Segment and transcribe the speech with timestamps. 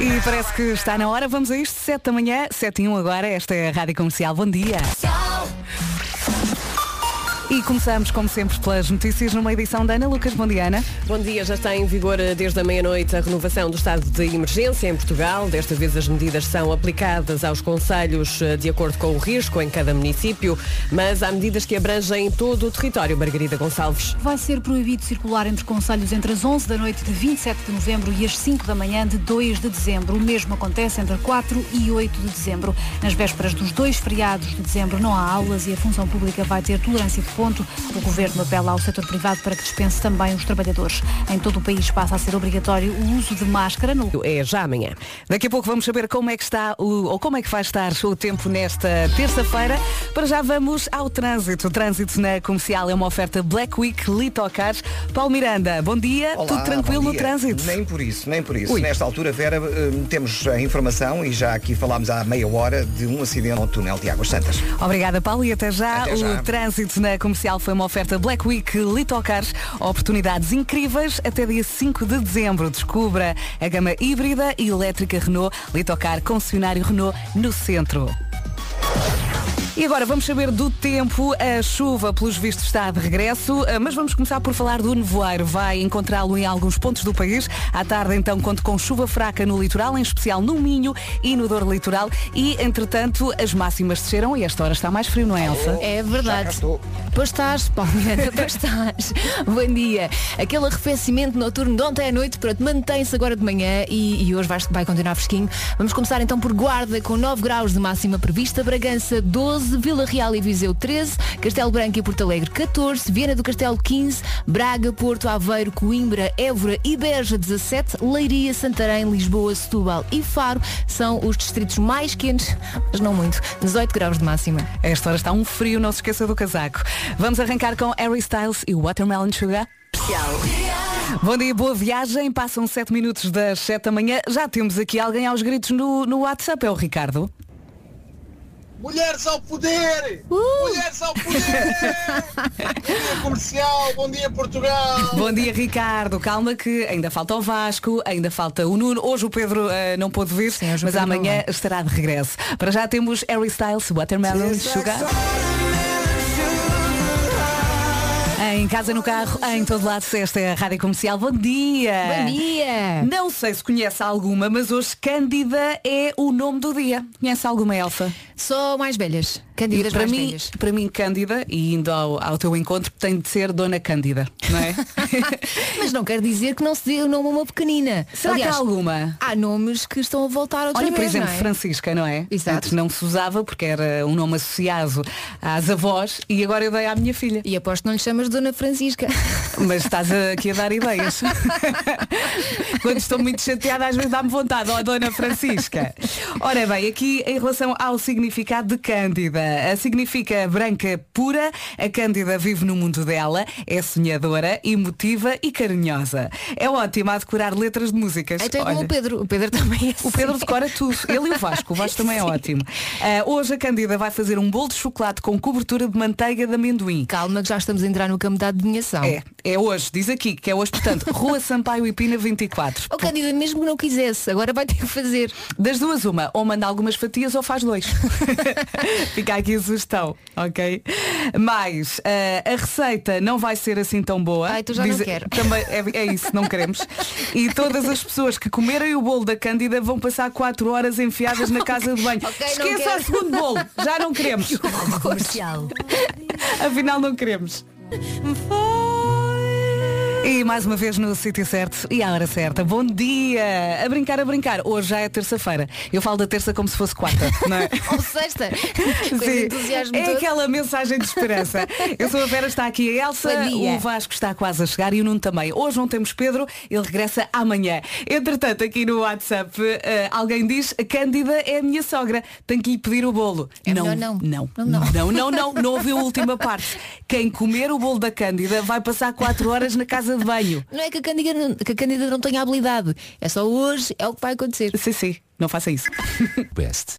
[0.00, 1.28] E parece que está na hora.
[1.28, 3.26] Vamos a isto, 7 da manhã, 7 e 1 agora.
[3.26, 4.34] Esta é a Rádio Comercial.
[4.34, 4.78] Bom dia.
[7.50, 10.32] E começamos, como sempre, pelas notícias numa edição da Ana Lucas.
[10.34, 10.84] Bom dia, Ana.
[11.04, 14.32] Bom dia, já está em vigor eh, desde a meia-noite a renovação do estado de
[14.32, 15.48] emergência em Portugal.
[15.48, 19.68] Desta vez as medidas são aplicadas aos conselhos eh, de acordo com o risco em
[19.68, 20.56] cada município,
[20.92, 23.16] mas há medidas que abrangem todo o território.
[23.16, 24.14] Margarida Gonçalves.
[24.20, 28.14] Vai ser proibido circular entre conselhos entre as 11 da noite de 27 de novembro
[28.16, 30.14] e as 5 da manhã de 2 de dezembro.
[30.14, 32.76] O mesmo acontece entre 4 e 8 de dezembro.
[33.02, 36.62] Nas vésperas dos dois feriados de dezembro não há aulas e a função pública vai
[36.62, 37.66] ter tolerância de ponto.
[37.96, 41.00] O Governo apela ao setor privado para que dispense também os trabalhadores.
[41.30, 44.62] Em todo o país passa a ser obrigatório o uso de máscara no É já
[44.62, 44.90] amanhã.
[45.26, 47.62] Daqui a pouco vamos saber como é que está o, ou como é que vai
[47.62, 49.78] estar o tempo nesta terça-feira.
[50.12, 51.68] Para já vamos ao trânsito.
[51.68, 54.84] O trânsito na comercial é uma oferta Black Week Litocars.
[55.14, 56.34] Paulo Miranda, bom dia.
[56.36, 57.64] Olá, Tudo tranquilo no trânsito?
[57.64, 58.74] Nem por isso, nem por isso.
[58.74, 58.82] Ui.
[58.82, 63.06] Nesta altura, Vera, eh, temos a informação e já aqui falámos há meia hora de
[63.06, 64.56] um acidente no túnel de Águas Santas.
[64.78, 65.42] Obrigada, Paulo.
[65.42, 66.02] E até já.
[66.02, 66.34] Até já.
[66.34, 69.52] O trânsito na comercial foi uma oferta Black Week Litocars.
[69.78, 72.70] Oportunidades incríveis até dia 5 de dezembro.
[72.70, 78.08] Descubra a gama híbrida e elétrica Renault Litocar, concessionário Renault no centro.
[79.80, 81.32] E agora vamos saber do tempo.
[81.38, 85.46] A chuva, pelos vistos, está de regresso, eh, mas vamos começar por falar do nevoeiro.
[85.46, 87.48] Vai encontrá-lo em alguns pontos do país.
[87.72, 90.92] À tarde, então, conto com chuva fraca no litoral, em especial no Minho
[91.24, 92.10] e no Dor Litoral.
[92.34, 95.78] E, entretanto, as máximas desceram e esta hora está mais frio, não é, Elsa?
[95.80, 96.58] É verdade.
[97.14, 97.90] Pois estás, Paulo
[98.36, 99.14] pois estás.
[99.46, 100.10] Bom dia.
[100.38, 104.46] Aquele arrefecimento noturno de ontem à noite, pronto, mantém-se agora de manhã e, e hoje
[104.46, 105.48] vai, vai continuar fresquinho.
[105.78, 110.34] Vamos começar então por Guarda, com 9 graus de máxima prevista, Bragança 12, Vila Real
[110.34, 115.28] e Viseu 13, Castelo Branco e Porto Alegre 14, Viana do Castelo 15, Braga, Porto,
[115.28, 121.78] Aveiro, Coimbra, Évora e Beja 17, Leiria, Santarém, Lisboa, Setúbal e Faro são os distritos
[121.78, 122.56] mais quentes,
[122.90, 124.60] mas não muito, 18 graus de máxima.
[124.82, 126.82] Esta hora está um frio, não se esqueça do casaco.
[127.18, 129.68] Vamos arrancar com Harry Styles e Watermelon Sugar.
[131.22, 132.30] Bom dia, boa viagem.
[132.32, 134.20] Passam 7 minutos das 7 da manhã.
[134.28, 137.30] Já temos aqui alguém aos gritos no, no WhatsApp, é o Ricardo.
[138.80, 140.24] Mulheres ao poder!
[140.30, 141.40] Mulheres ao poder!
[142.88, 144.98] bom dia comercial, bom dia Portugal!
[145.12, 146.18] Bom dia, Ricardo.
[146.18, 149.04] Calma que ainda falta o Vasco, ainda falta o Nuno.
[149.04, 152.38] Hoje o Pedro eh, não pôde vir, Sim, mas amanhã estará de regresso.
[152.56, 154.98] Para já temos Harry Styles, Watermelon Sugar.
[158.42, 161.18] Em casa, no carro, em todo lado, esta é a Rádio Comercial.
[161.18, 161.92] Bom dia!
[162.16, 163.02] Bom dia!
[163.04, 167.04] Não sei se conhece alguma, mas hoje Cândida é o nome do dia.
[167.20, 168.10] Conhece alguma, Elsa?
[168.34, 169.42] Só mais velhas.
[169.54, 170.50] Cândidas para mais mim, velhas.
[170.58, 174.58] para mim, Cândida, e indo ao, ao teu encontro, tem de ser Dona Cândida, não
[174.58, 174.74] é?
[175.76, 178.06] Mas não quer dizer que não se dê o nome a uma pequenina.
[178.14, 179.18] Será Aliás, que há alguma?
[179.20, 181.38] Há nomes que estão a voltar outra Olha, por exemplo, não é?
[181.38, 182.26] Francisca, não é?
[182.30, 182.56] Exato.
[182.56, 185.02] Antes não se usava porque era um nome associado
[185.42, 187.42] às avós e agora eu dei à minha filha.
[187.44, 189.06] E aposto que não lhe chamas Dona Francisca.
[189.58, 191.20] Mas estás aqui a dar ideias.
[192.82, 195.94] Quando estou muito chateada, às vezes dá-me vontade, ó Dona Francisca.
[196.40, 199.40] Ora bem, aqui em relação ao significado de Cândida.
[199.72, 206.30] A significa branca pura, a Cândida vive no mundo dela, é sonhadora, emotiva e carinhosa.
[206.56, 208.40] É ótima a decorar letras de músicas.
[208.42, 208.84] Então é como Olha.
[208.84, 209.22] o Pedro.
[209.22, 210.40] O Pedro também é O Pedro assim.
[210.40, 210.96] decora tudo.
[211.08, 211.72] Ele e o Vasco.
[211.72, 212.62] O Vasco também é ótimo.
[213.00, 216.54] Ah, hoje a Cândida vai fazer um bolo de chocolate com cobertura de manteiga de
[216.54, 217.04] amendoim.
[217.04, 219.02] Calma que já estamos a entrar no campo da adivinhação.
[219.02, 222.86] É, é hoje, diz aqui, que é hoje, portanto, Rua Sampaio e Pina 24.
[222.92, 225.32] Oh, Cândida, mesmo que não quisesse, agora vai ter que fazer.
[225.58, 227.86] Das duas, uma, ou manda algumas fatias ou faz dois.
[229.14, 230.82] Fica aqui a sugestão, ok?
[231.38, 234.50] Mas ah, a receita não vai ser assim tão boa.
[234.50, 235.28] Ai, tu já não quero.
[235.30, 236.86] Também é, é isso, não queremos.
[237.34, 241.50] E todas as pessoas que comerem o bolo da Cândida vão passar 4 horas enfiadas
[241.50, 242.20] na casa de banho.
[242.22, 244.56] Ok, não Esqueça o segundo bolo, já não queremos.
[245.02, 245.68] Comercial.
[246.60, 247.64] Afinal não queremos.
[247.90, 248.59] for
[250.24, 252.62] E mais uma vez no sítio certo e à hora certa.
[252.62, 253.42] Bom dia!
[253.84, 254.60] A brincar, a brincar.
[254.66, 255.66] Hoje já é terça-feira.
[255.92, 257.68] Eu falo da terça como se fosse quarta, não é?
[257.90, 258.50] Ou sexta.
[259.08, 259.48] Sim,
[259.94, 260.16] é todo.
[260.16, 261.66] aquela mensagem de esperança.
[261.98, 265.00] Eu sou a Vera, está aqui a Elsa, o Vasco está quase a chegar e
[265.00, 265.52] o Nuno também.
[265.54, 267.80] Hoje não temos Pedro, ele regressa amanhã.
[268.08, 269.50] Entretanto, aqui no WhatsApp,
[269.82, 273.48] eh, alguém diz, a Cândida é a minha sogra, tenho que lhe pedir o bolo.
[273.64, 273.96] É não, não.
[273.96, 274.92] não, Não, não, não.
[274.92, 276.78] não, não, não, não ouviu a última parte.
[277.08, 280.64] Quem comer o bolo da Cândida vai passar 4 horas na casa de banho.
[280.72, 282.94] Não é que a, Cândida, não- que a Cândida não tenha habilidade.
[283.20, 284.70] É só hoje, é o que vai acontecer.
[284.76, 285.88] Sim, sim, não faça isso.
[286.54, 286.98] Best.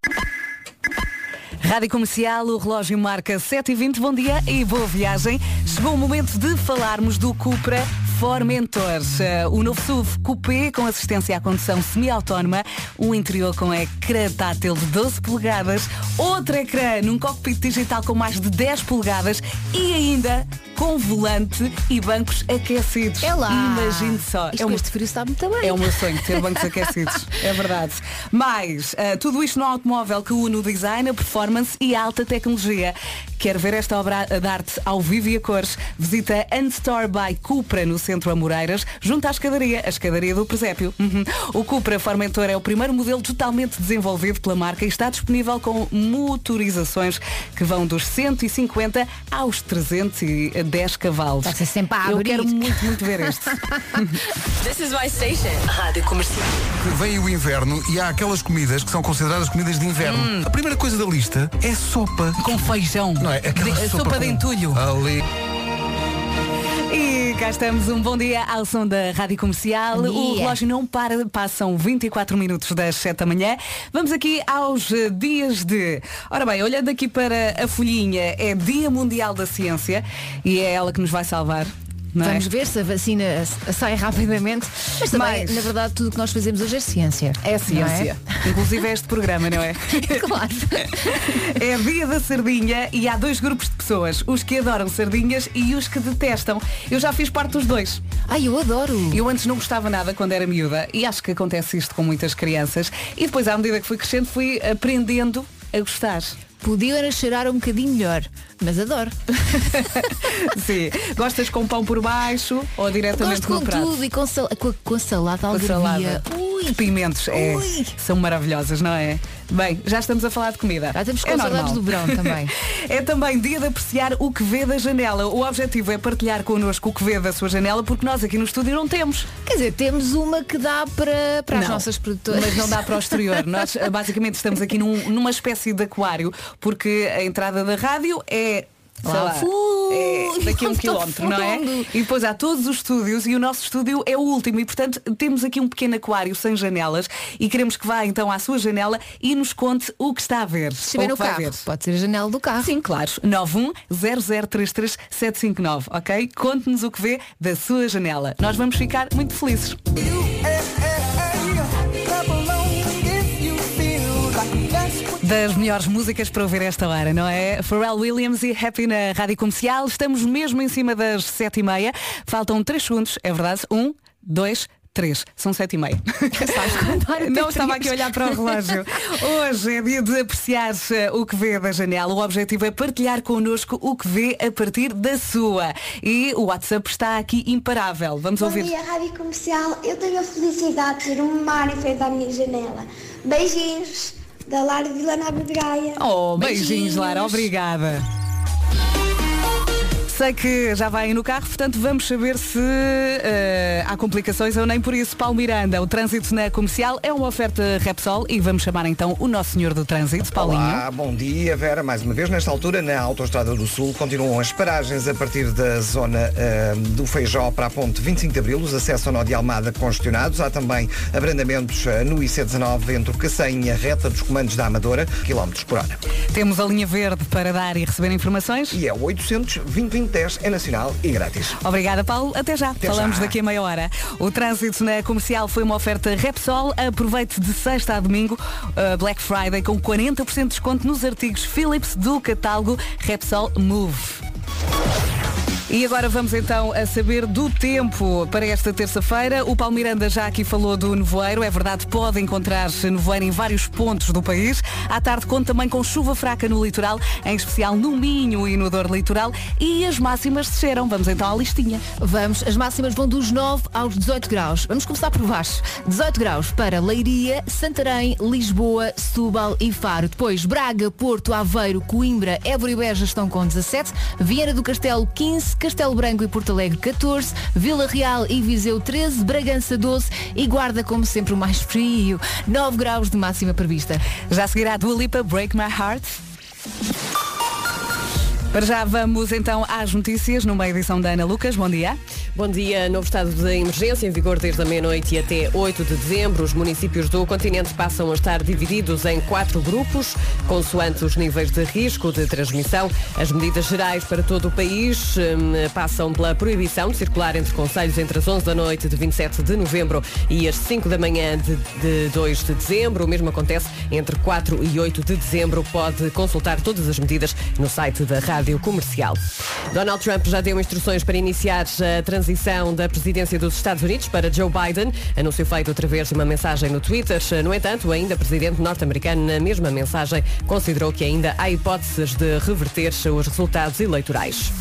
[1.61, 3.99] Rádio Comercial, o relógio marca 7h20.
[3.99, 5.39] Bom dia e boa viagem.
[5.65, 7.83] Chegou o momento de falarmos do Cupra
[8.21, 9.01] Formentor.
[9.01, 12.63] Uh, o novo SUV Coupé com assistência à condução semi-autónoma,
[12.99, 15.89] um interior com ecrã tátil de 12 polegadas,
[16.19, 19.41] outro ecrã num cockpit digital com mais de 10 polegadas
[19.73, 23.23] e ainda com volante e bancos aquecidos.
[23.23, 23.51] É lá.
[23.51, 24.49] Imagine só.
[24.49, 25.67] Isto é uma este frio está muito bem.
[25.67, 27.25] é o meu sonho ter bancos aquecidos.
[27.41, 27.93] É verdade.
[28.31, 32.23] Mas uh, tudo isto no automóvel que une o design, a performance e a alta
[32.23, 32.93] tecnologia.
[33.39, 35.75] Quer ver esta obra de arte ao vivo e a cores?
[35.97, 40.93] Visita Unstore by Cupra no centro Amoreiras, junto à escadaria, a escadaria do Presépio.
[40.99, 41.23] Uhum.
[41.53, 45.87] O Cupra Formentor é o primeiro modelo totalmente desenvolvido pela marca e está disponível com
[45.91, 47.19] motorizações
[47.55, 51.43] que vão dos 150 aos 310 cavalos.
[51.45, 52.29] Vai ser sempre a Eu abrir.
[52.31, 53.41] quero muito, muito ver este.
[54.63, 55.49] This is my station.
[55.67, 56.45] Rádio Comercial.
[56.97, 60.45] Vem o inverno e há aquelas comidas que são consideradas comidas de inverno.
[60.45, 62.33] A primeira coisa da lista é sopa.
[62.43, 63.13] Com feijão.
[63.13, 63.37] Não é?
[63.37, 64.77] Aquela De- sopa de com- entulho.
[64.77, 65.21] Ali.
[66.93, 69.99] E cá estamos, um bom dia ao som da Rádio Comercial.
[69.99, 73.55] O relógio não para, passam 24 minutos das 7 da manhã.
[73.93, 76.01] Vamos aqui aos eh, dias de.
[76.29, 80.03] Ora bem, olhando aqui para a folhinha, é Dia Mundial da Ciência
[80.43, 81.65] e é ela que nos vai salvar.
[82.15, 82.23] É?
[82.23, 83.23] Vamos ver se a vacina
[83.73, 84.67] sai rapidamente.
[84.99, 87.31] Mas também, Mas- na verdade, tudo o que nós fazemos hoje é ciência.
[87.43, 88.17] É ciência.
[88.45, 89.73] Inclusive é este programa, não é?
[89.73, 90.19] Não é?
[90.19, 90.53] claro.
[91.59, 95.73] É dia da sardinha e há dois grupos de pessoas, os que adoram sardinhas e
[95.75, 96.61] os que detestam.
[96.89, 98.01] Eu já fiz parte dos dois.
[98.27, 99.11] Ai, eu adoro.
[99.13, 102.33] Eu antes não gostava nada quando era miúda e acho que acontece isto com muitas
[102.33, 106.21] crianças e depois à medida que fui crescendo fui aprendendo a gostar.
[106.61, 108.23] Podia era cheirar um bocadinho melhor,
[108.63, 109.09] mas adoro.
[110.65, 110.89] Sim.
[111.15, 113.85] Gostas com pão por baixo ou diretamente Gosto no com prato?
[113.87, 115.67] tudo e com, sal- com, a, com a salada Com algarvia.
[115.67, 116.23] salada.
[116.37, 117.85] Ui, Pimentos, é, Ui.
[117.97, 119.19] são maravilhosas, não é?
[119.51, 120.91] Bem, já estamos a falar de comida.
[120.93, 122.47] Já estamos com é saudades do verão também.
[122.89, 125.27] É também dia de apreciar o que vê da janela.
[125.27, 128.43] O objetivo é partilhar connosco o que vê da sua janela, porque nós aqui no
[128.43, 129.25] estúdio não temos.
[129.45, 132.43] Quer dizer, temos uma que dá para, para as Não, nossas produtoras.
[132.43, 133.45] Mas não dá para o exterior.
[133.45, 138.65] Nós basicamente estamos aqui num- numa espécie de aquário, porque a entrada da rádio é.
[139.03, 139.35] Sei Lá lá,
[139.91, 141.59] é daqui a um quilómetro, não é?
[141.93, 144.99] E depois há todos os estúdios e o nosso estúdio é o último e portanto
[145.15, 147.09] temos aqui um pequeno aquário sem janelas
[147.39, 150.45] e queremos que vá então à sua janela e nos conte o que está a
[150.45, 150.73] ver.
[150.73, 151.53] Se estiver no que vai carro, ver.
[151.65, 152.63] pode ser a janela do carro.
[152.63, 153.11] Sim, claro.
[153.23, 156.29] 910033759, ok?
[156.35, 158.35] Conte-nos o que vê da sua janela.
[158.39, 159.75] Nós vamos ficar muito felizes.
[165.31, 167.63] Das melhores músicas para ouvir esta hora, não é?
[167.63, 169.85] Pharrell Williams e Happy na Rádio Comercial.
[169.85, 171.93] Estamos mesmo em cima das sete e meia.
[172.27, 173.61] Faltam três segundos, é verdade?
[173.71, 175.23] Um, dois, três.
[175.33, 175.97] São sete e meia.
[177.31, 178.85] Não estava aqui a olhar para o relógio.
[179.47, 182.13] Hoje é dia de apreciar eh, o que vê da janela.
[182.13, 185.73] O objetivo é partilhar connosco o que vê a partir da sua.
[186.03, 188.17] E o WhatsApp está aqui imparável.
[188.17, 188.63] Vamos Bom ouvir.
[188.63, 189.79] dia, Rádio Comercial.
[189.81, 192.85] Eu tenho a felicidade de ter um mar em frente à minha janela.
[193.23, 194.19] Beijinhos
[194.51, 195.93] da Lara de Vila Nova de Gaia.
[196.01, 197.23] Oh, beijinhos, Lara.
[197.23, 198.01] Obrigada.
[200.17, 204.79] Sei que já vai no carro, portanto vamos saber se eh, há complicações ou nem
[204.79, 205.15] por isso.
[205.17, 209.27] Paulo Miranda, o trânsito na comercial é uma oferta Repsol e vamos chamar então o
[209.27, 210.61] nosso senhor do trânsito, Paulinho.
[210.61, 214.51] Olá, bom dia Vera, mais uma vez nesta altura na Autostrada do Sul continuam as
[214.51, 218.73] paragens a partir da zona ah, do Feijó para a ponte 25 de Abril, os
[218.73, 223.11] acessos ao nó de Almada congestionados, há também abrandamentos ah, no IC19 entre
[223.61, 225.97] e a reta dos comandos da Amadora, quilómetros por hora.
[226.33, 228.71] Temos a linha verde para dar e receber informações.
[228.73, 229.57] E é o 800
[230.11, 231.55] 2010 é nacional e grátis.
[231.63, 232.33] Obrigada, Paulo.
[232.35, 232.71] Até já.
[232.71, 233.23] Até Falamos já.
[233.23, 233.89] daqui a meia hora.
[234.19, 236.73] O trânsito na comercial foi uma oferta Repsol.
[236.77, 241.95] Aproveite de sexta a domingo, uh, Black Friday, com 40% de desconto nos artigos Philips
[241.95, 245.10] do catálogo Repsol Move.
[245.73, 249.45] E agora vamos então a saber do tempo para esta terça-feira.
[249.45, 251.41] O Paulo Miranda já aqui falou do nevoeiro.
[251.43, 254.61] É verdade, pode encontrar nevoeiro em vários pontos do país.
[254.89, 258.69] À tarde conta também com chuva fraca no litoral, em especial no Minho e no
[258.69, 259.31] Dor Litoral.
[259.61, 260.89] E as máximas desceram.
[260.89, 261.79] Vamos então à listinha.
[261.99, 264.65] Vamos, as máximas vão dos 9 aos 18 graus.
[264.65, 265.63] Vamos começar por baixo.
[265.87, 270.09] 18 graus para Leiria, Santarém, Lisboa, Setúbal e Faro.
[270.09, 273.93] Depois Braga, Porto, Aveiro, Coimbra, Évora e Beja estão com 17.
[274.19, 279.23] Viana do Castelo 15, Castelo Branco e Porto Alegre 14, Vila Real e Viseu 13,
[279.23, 284.01] Bragança 12 e Guarda como sempre o mais frio, 9 graus de máxima prevista.
[284.31, 286.03] Já seguirá a Dua Lipa, Break My Heart.
[288.51, 291.55] Para já vamos então às notícias numa edição da Ana Lucas.
[291.55, 291.97] Bom dia.
[292.35, 292.89] Bom dia.
[292.89, 296.43] Novo estado de emergência em vigor desde a meia-noite e até 8 de dezembro.
[296.43, 300.17] Os municípios do continente passam a estar divididos em quatro grupos,
[300.49, 302.91] consoante os níveis de risco de transmissão.
[303.15, 307.97] As medidas gerais para todo o país hum, passam pela proibição de circular entre conselhos
[307.97, 311.55] entre as 11 da noite de 27 de novembro e as 5 da manhã de,
[311.55, 313.05] de 2 de dezembro.
[313.05, 315.63] O mesmo acontece entre 4 e 8 de dezembro.
[315.71, 319.15] Pode consultar todas as medidas no site da Rádio Comercial.
[319.73, 324.31] Donald Trump já deu instruções para iniciar a transição da presidência dos Estados Unidos para
[324.31, 324.91] Joe Biden.
[325.15, 327.21] Anúncio feito através de uma mensagem no Twitter.
[327.43, 332.91] No entanto, ainda presidente norte-americano, na mesma mensagem, considerou que ainda há hipóteses de reverter
[332.91, 334.51] os resultados eleitorais.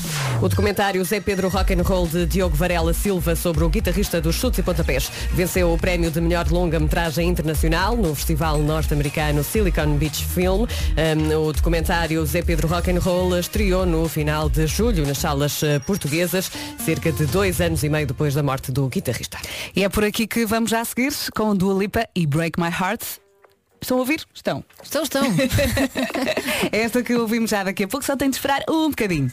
[0.42, 4.36] O documentário Zé Pedro Rock and Roll de Diogo Varela Silva sobre o guitarrista dos
[4.36, 10.24] chutes e pontapés venceu o prémio de melhor longa-metragem internacional no festival norte-americano Silicon Beach
[10.24, 10.66] Film.
[10.66, 15.62] Um, o documentário Zé Pedro Rock and Roll estreou no final de julho nas salas
[15.62, 16.50] eh, portuguesas,
[16.84, 19.38] cerca de dois anos e meio depois da morte do guitarrista.
[19.74, 23.02] E é por aqui que vamos já seguir com Dua Lipa e Break My Heart.
[23.80, 24.26] Estão a ouvir?
[24.34, 24.64] Estão.
[24.82, 25.22] Estão, estão.
[26.72, 29.30] Esta que ouvimos já daqui a pouco só tem de esperar um bocadinho.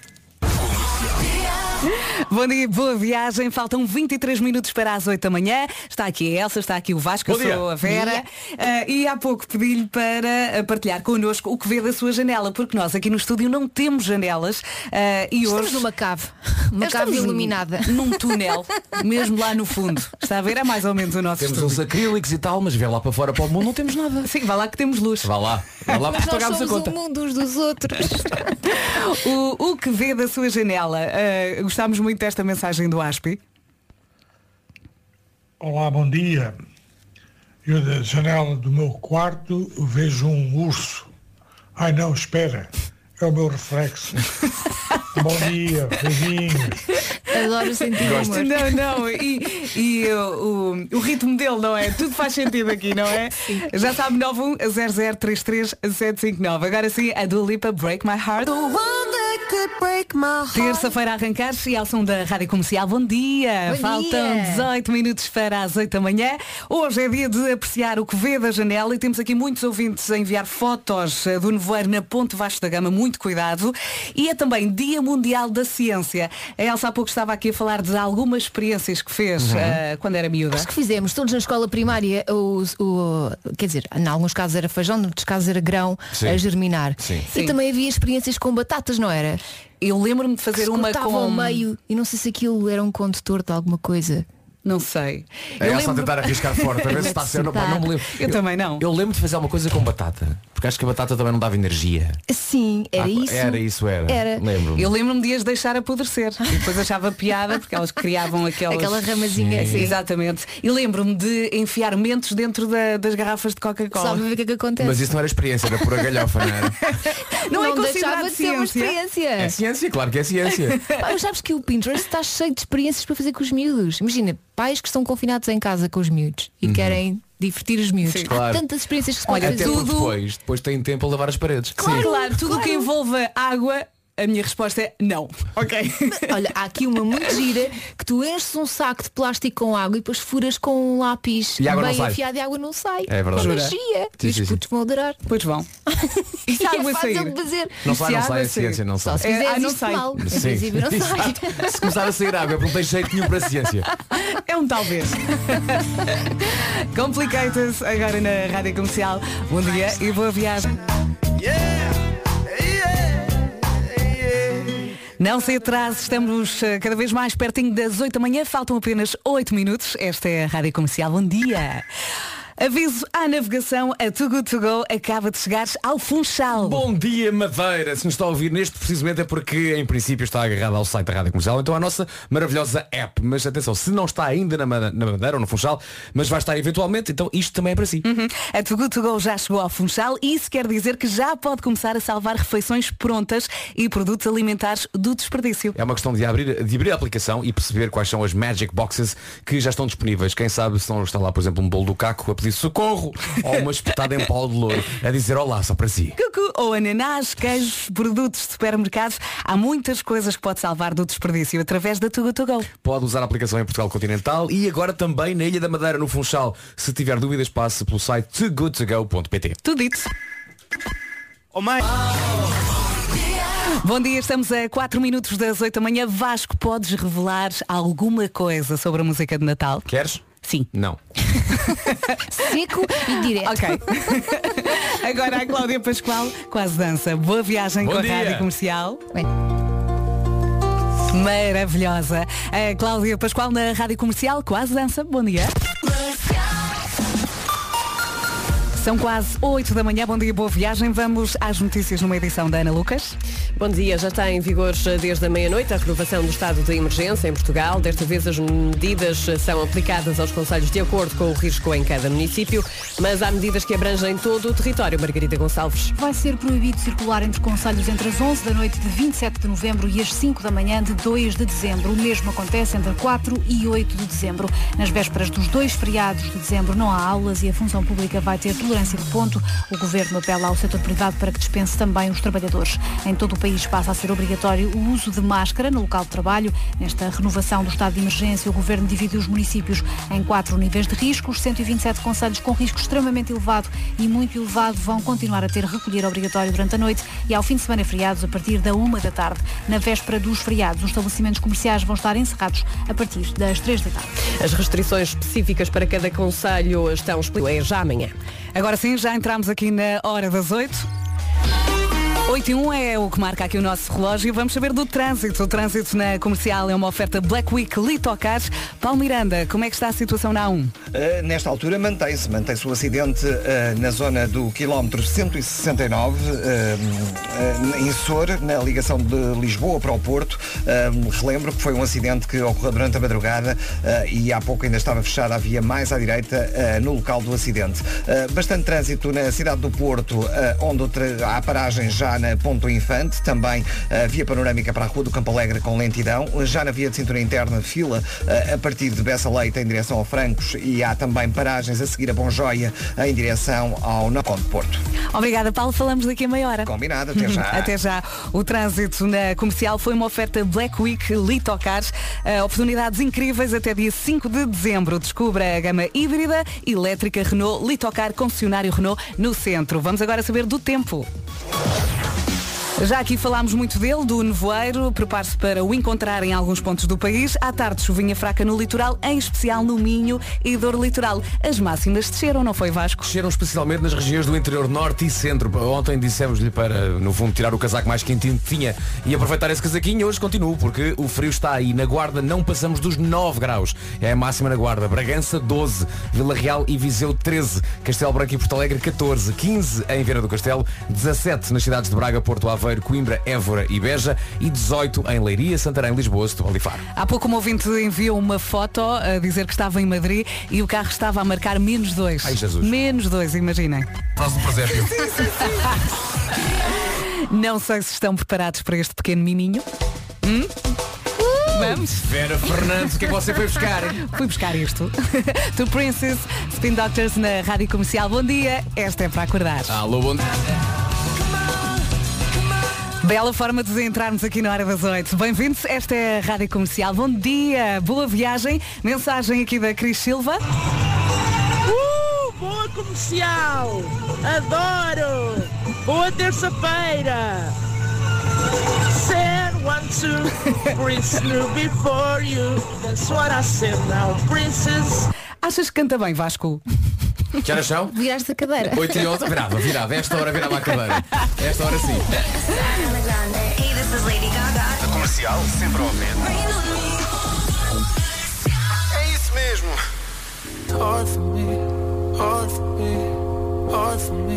[2.31, 3.49] Bom dia, boa viagem.
[3.51, 5.67] Faltam 23 minutos para as 8 da manhã.
[5.89, 8.23] Está aqui a Elsa, está aqui o Vasco, eu sou a Vera.
[8.57, 12.51] Ah, e há pouco pedi-lhe para ah, partilhar connosco o que vê da sua janela,
[12.51, 14.61] porque nós aqui no estúdio não temos janelas.
[14.91, 15.73] ah, e Estamos hoje.
[15.75, 16.23] numa cave.
[16.71, 17.79] Uma Estamos cave iluminada.
[17.87, 18.65] Num túnel,
[19.03, 20.01] mesmo lá no fundo.
[20.21, 20.57] Está a ver?
[20.57, 21.73] É mais ou menos o nosso Temos estúdio.
[21.75, 24.25] uns acrílicos e tal, mas vê lá para fora para o mundo não temos nada.
[24.27, 25.23] Sim, vá lá que temos luz.
[25.25, 26.89] Vá lá, vá lá Mas porque pagámos a somos conta.
[26.89, 28.07] o mundo uns dos outros.
[29.25, 30.99] O, o que vê da sua janela?
[30.99, 33.39] Ah, gostámos muito desta mensagem do Aspi.
[35.59, 36.55] Olá, bom dia.
[37.67, 41.07] Eu da janela do meu quarto vejo um urso.
[41.75, 42.67] Ai não, espera.
[43.19, 44.15] É o meu reflexo.
[45.23, 46.53] bom dia, beijinhos.
[47.45, 48.43] Adoro sentir o humor.
[48.43, 49.41] Não, não, e,
[49.75, 51.89] e o, o ritmo dele, não é?
[51.91, 53.29] Tudo faz sentido aqui, não é?
[53.73, 56.63] Já sabe, 910033759.
[56.63, 58.49] Agora sim, a Dua Lipa Break My Heart.
[60.53, 62.85] Terça-feira a arrancar e ao som da Rádio Comercial.
[62.85, 63.71] Bom dia!
[63.71, 64.43] Bom Faltam dia.
[64.43, 66.37] 18 minutos para as 8 da manhã.
[66.69, 70.11] Hoje é dia de apreciar o que vê da janela e temos aqui muitos ouvintes
[70.11, 72.91] a enviar fotos do nevoeiro na Ponte Vasco da Gama.
[72.91, 73.71] Muito cuidado.
[74.15, 76.29] E é também Dia Mundial da Ciência.
[76.57, 79.59] A Elsa há pouco estava aqui a falar de algumas experiências que fez Uhum.
[79.59, 80.55] eh, quando era miúda.
[80.55, 84.67] Acho que fizemos todos na escola primária o, o- quer dizer, em alguns casos era
[84.67, 86.27] feijão, noutros casos era grão Sim.
[86.29, 86.95] a germinar.
[86.97, 87.19] Sim.
[87.35, 87.45] E Sim.
[87.45, 89.39] também havia experiências com batatas, não era?
[89.79, 92.91] Eu lembro-me de fazer uma com ao meio e não sei se aquilo era um
[92.91, 94.25] condutor de alguma coisa.
[94.67, 95.25] Não sei.
[95.59, 97.51] É Eu só lembro- tentar arriscar forte para ver se está certo.
[97.53, 98.05] Não, me lembro.
[98.19, 98.79] Eu também não.
[98.81, 100.37] Eu lembro de fazer alguma coisa com batata.
[100.53, 102.11] Porque acho que a batata também não dava energia.
[102.31, 103.33] Sim, era Ah, isso.
[103.33, 104.11] Era isso, era.
[104.11, 104.39] Era.
[104.43, 104.75] Lembro.
[104.79, 108.75] Eu lembro-me de as deixar apodrecer e depois achava piada porque elas criavam aquelas...
[108.77, 109.77] Aquela ramazinha, sim.
[109.77, 110.45] Exatamente.
[110.61, 114.15] E lembro-me de enfiar mentos dentro da- das garrafas de Só Coca-Cola.
[114.15, 114.87] para ver o que é que acontece.
[114.87, 116.73] Mas isso não era experiência, era pura galhofa, não era?
[117.51, 118.79] Não, é não deixava considerado de ser uma ciência.
[119.07, 119.29] experiência.
[119.29, 120.81] É ciência, claro que é ciência.
[120.87, 124.01] Pá, mas sabes que o Pinterest está cheio de experiências para fazer com os miúdos.
[124.01, 128.19] Imagina, pais que estão confinados em casa com os miúdos e querem divertir os miúdos.
[128.19, 128.25] Sim.
[128.25, 128.57] Há Claro.
[128.59, 129.71] tantas experiências que se pode Olha, Até fazer.
[129.75, 131.71] porque tudo- depois, depois tem tempo a lavar as paredes.
[131.77, 133.85] Claro, claro, tudo o que envolva água,
[134.17, 135.29] a minha resposta é não.
[135.55, 135.93] Ok.
[136.33, 139.97] Olha, há aqui uma muito gira que tu enches um saco de plástico com água
[139.97, 142.11] e depois furas com um lápis E água não bem sai.
[142.11, 143.03] afiado e a água não sai.
[143.07, 143.47] É verdade.
[143.47, 143.63] Uma Jura?
[143.63, 144.07] magia.
[144.19, 144.53] Sim, e os sim, sim.
[144.53, 145.15] putos vão adorar.
[145.27, 145.65] Pois vão.
[146.47, 147.31] E E água é fácil sair?
[147.33, 147.69] de fazer.
[147.85, 149.19] Não sai, não sai, água a ciência não Só sai.
[149.19, 149.93] se É, fizeres ah, não isto sai.
[149.95, 150.15] mal.
[150.17, 150.39] Em Sim.
[150.41, 151.33] princípio não sai.
[151.71, 153.83] Se começar a sair água, porque não tem jeito nenhum para a ciência.
[154.47, 155.09] É um talvez.
[156.95, 159.19] Complicated agora na Rádio Comercial.
[159.51, 160.77] Bom dia e boa viagem.
[165.19, 169.15] Não se atrase, estamos eh, cada vez mais pertinho das 8 da manhã, faltam apenas
[169.25, 169.97] 8 minutos.
[169.99, 171.11] Esta é a Rádio Comercial.
[171.11, 171.83] Bom dia.
[172.59, 176.67] Aviso à navegação, a Too Good To Go acaba de chegar ao Funchal.
[176.67, 177.95] Bom dia, Madeira.
[177.95, 181.05] Se nos está a ouvir neste precisamente é porque, em princípio, está agarrado ao site
[181.05, 183.21] da Rádio Comercial, então à nossa maravilhosa app.
[183.21, 185.79] Mas atenção, se não está ainda na Madeira ou no Funchal,
[186.15, 188.01] mas vai estar eventualmente, então isto também é para si.
[188.03, 188.27] Uhum.
[188.51, 191.37] A Too Good To Go já chegou ao Funchal e isso quer dizer que já
[191.37, 195.75] pode começar a salvar refeições prontas e produtos alimentares do desperdício.
[195.77, 198.73] É uma questão de abrir, de abrir a aplicação e perceber quais são as Magic
[198.73, 200.33] Boxes que já estão disponíveis.
[200.33, 203.11] Quem sabe se não está lá, por exemplo, um bolo do caco a socorro
[203.43, 206.13] ou uma espetada em pau de louro a dizer olá só para si.
[206.17, 209.19] Cucu ou ananás, queijos, produtos de supermercados.
[209.43, 212.63] Há muitas coisas que pode salvar do desperdício através da To Go.
[212.81, 216.07] Pode usar a aplicação em Portugal Continental e agora também na Ilha da Madeira, no
[216.07, 216.55] Funchal.
[216.75, 219.53] Se tiver dúvidas, passe pelo site togoodtogo.pt.
[219.63, 220.09] Tudo isso.
[221.53, 221.81] Oh mãe.
[223.83, 226.05] Bom dia, estamos a 4 minutos das 8 da manhã.
[226.05, 229.81] Vasco, podes revelar alguma coisa sobre a música de Natal?
[229.81, 230.21] Queres?
[230.47, 230.65] Sim.
[230.71, 230.97] Não.
[232.31, 233.49] Seco e direto.
[233.49, 233.67] Ok.
[235.03, 237.17] Agora a Cláudia Pascoal, quase dança.
[237.17, 238.13] Boa viagem Bom com dia.
[238.13, 238.97] a Rádio Comercial.
[239.13, 239.25] Bem.
[241.21, 242.25] Maravilhosa.
[242.51, 245.03] A Cláudia Pascoal na Rádio Comercial, quase dança.
[245.03, 245.45] Bom dia.
[248.87, 250.07] São quase 8 da manhã.
[250.07, 250.93] Bom dia, boa viagem.
[250.93, 253.17] Vamos às notícias numa edição da Ana Lucas.
[253.57, 257.27] Bom dia, já está em vigor desde a meia-noite a renovação do estado de emergência
[257.27, 257.81] em Portugal.
[257.81, 262.09] Desta vez as medidas são aplicadas aos conselhos de acordo com o risco em cada
[262.09, 262.63] município,
[263.01, 264.97] mas há medidas que abrangem todo o território.
[264.97, 265.89] Margarida Gonçalves.
[265.97, 269.89] Vai ser proibido circular entre conselhos entre as 11 da noite de 27 de novembro
[269.89, 271.91] e as 5 da manhã de 2 de dezembro.
[271.91, 274.47] O mesmo acontece entre 4 e 8 de dezembro.
[274.77, 278.37] Nas vésperas dos dois feriados de dezembro não há aulas e a função pública vai
[278.37, 279.41] ter tolerância de ponto.
[279.71, 282.79] O governo apela ao setor privado para que dispense também os trabalhadores.
[283.05, 286.09] Em todo o país passa a ser obrigatório o uso de máscara no local de
[286.09, 286.53] trabalho.
[286.79, 290.95] Nesta renovação do estado de emergência, o governo dividiu os municípios em quatro níveis de
[290.95, 291.31] risco.
[291.31, 293.67] Os 127 conselhos com risco extremamente elevado
[293.97, 297.55] e muito elevado vão continuar a ter recolher obrigatório durante a noite e ao fim
[297.55, 299.41] de semana feriados a partir da uma da tarde.
[299.67, 303.89] Na véspera dos feriados, os estabelecimentos comerciais vão estar encerrados a partir das três da
[303.89, 304.09] tarde.
[304.43, 307.19] As restrições específicas para cada conselho estão
[307.63, 308.09] já amanhã.
[308.57, 311.06] Agora sim, já entramos aqui na hora das 8.
[312.29, 314.33] 8 e 1 é o que marca aqui o nosso relógio.
[314.33, 315.41] Vamos saber do trânsito.
[315.41, 318.51] O trânsito na comercial é uma oferta Black Week Litocars.
[318.81, 320.65] Paulo Miranda, como é que está a situação na A1?
[320.65, 320.69] Uh,
[321.23, 327.93] nesta altura mantém-se, mantém-se o acidente uh, na zona do quilómetro 169, uh, uh, em
[327.93, 330.37] Sor, na ligação de Lisboa para o Porto.
[331.21, 333.57] Relembro que foi um acidente que ocorreu durante a madrugada
[334.11, 337.81] e há pouco ainda estava fechada a via mais à direita no local do acidente.
[338.33, 340.19] Bastante trânsito na cidade do Porto,
[340.61, 340.83] onde
[341.23, 345.31] há paragem já na Ponto Infante, também uh, via panorâmica para a Rua do Campo
[345.31, 349.29] Alegre com lentidão, já na via de cintura interna fila uh, a partir de Bessa
[349.29, 353.13] Leite em direção ao Francos e há também paragens a seguir a Bom Joia em
[353.13, 354.79] direção ao Nó de Porto.
[355.13, 355.71] Obrigada, Paulo.
[355.71, 356.65] Falamos daqui a meia hora.
[356.65, 357.41] Combinado, até já.
[357.57, 358.03] Até já.
[358.31, 361.91] O trânsito na comercial foi uma oferta Black Week Litocars.
[362.23, 364.99] Uh, oportunidades incríveis até dia 5 de dezembro.
[364.99, 369.79] Descubra a gama híbrida, elétrica Renault, Litocar, concessionário Renault no centro.
[369.79, 371.05] Vamos agora saber do tempo.
[372.83, 374.91] Já aqui falámos muito dele, do nevoeiro.
[374.91, 377.35] Prepare-se para o encontrar em alguns pontos do país.
[377.41, 381.23] À tarde, chuvinha fraca no litoral, em especial no Minho e Dor Litoral.
[381.43, 383.01] As máximas desceram, não foi Vasco?
[383.01, 385.51] Desceram especialmente nas regiões do interior norte e centro.
[385.67, 388.75] Ontem dissemos-lhe para, no fundo, tirar o casaco mais quentinho que tinha
[389.07, 390.05] e aproveitar esse casaquinho.
[390.05, 391.73] Hoje continuo, porque o frio está aí.
[391.73, 393.75] Na Guarda não passamos dos 9 graus.
[393.99, 394.87] É a máxima na Guarda.
[394.87, 395.87] Bragança, 12.
[396.13, 397.59] Vila Real e Viseu, 13.
[397.83, 399.33] Castelo Branco e Porto Alegre, 14.
[399.33, 400.63] 15 em Viana do Castelo.
[400.89, 404.17] 17 nas cidades de Braga, Porto Aveiro, Coimbra, Évora e Beja.
[404.39, 406.79] E 18 em Leiria, Santarém, Lisboa, Setúbal e Faro.
[406.95, 410.67] Há pouco um ouvinte enviou uma foto a dizer que estava em Madrid e o
[410.67, 412.25] carro estava a marcar menos dois.
[412.25, 412.65] Ai, Jesus.
[412.65, 413.85] Menos dois, imaginem.
[414.17, 414.85] Faz um presépio.
[417.31, 419.61] Não sei se estão preparados para este pequeno miminho.
[420.25, 420.47] Hum?
[421.59, 421.91] Vamos?
[422.05, 423.81] Vera Fernandes, o que é que você foi buscar?
[424.15, 424.91] Fui buscar isto.
[425.57, 426.19] To Princess,
[426.53, 428.09] Spin Doctors na Rádio Comercial.
[428.09, 429.63] Bom dia, esta é para acordar.
[429.69, 430.15] Alô, bom
[433.07, 435.15] Bela forma de entrarmos aqui na hora das oito.
[435.15, 436.93] Bem-vindos, esta é a Rádio Comercial.
[436.93, 438.61] Bom dia, boa viagem.
[438.83, 440.37] Mensagem aqui da Cris Silva.
[441.69, 443.81] Uh, boa comercial!
[444.35, 445.41] Adoro!
[445.85, 447.49] Boa terça-feira!
[449.63, 450.29] One, two,
[450.81, 451.19] Prince
[451.53, 452.55] before you.
[452.83, 455.09] That's what I said now, Princess.
[455.41, 456.61] Achas que canta bem, Vasco?
[457.43, 457.87] Que horas são?
[457.87, 458.71] Viraste a cadeira.
[458.77, 459.95] 8 e 11, virava, virava.
[459.95, 461.03] Esta hora virava a cadeira.
[461.43, 461.97] Esta hora sim.
[464.83, 466.27] A comercial sempre ao vento.
[468.95, 469.69] É isso mesmo.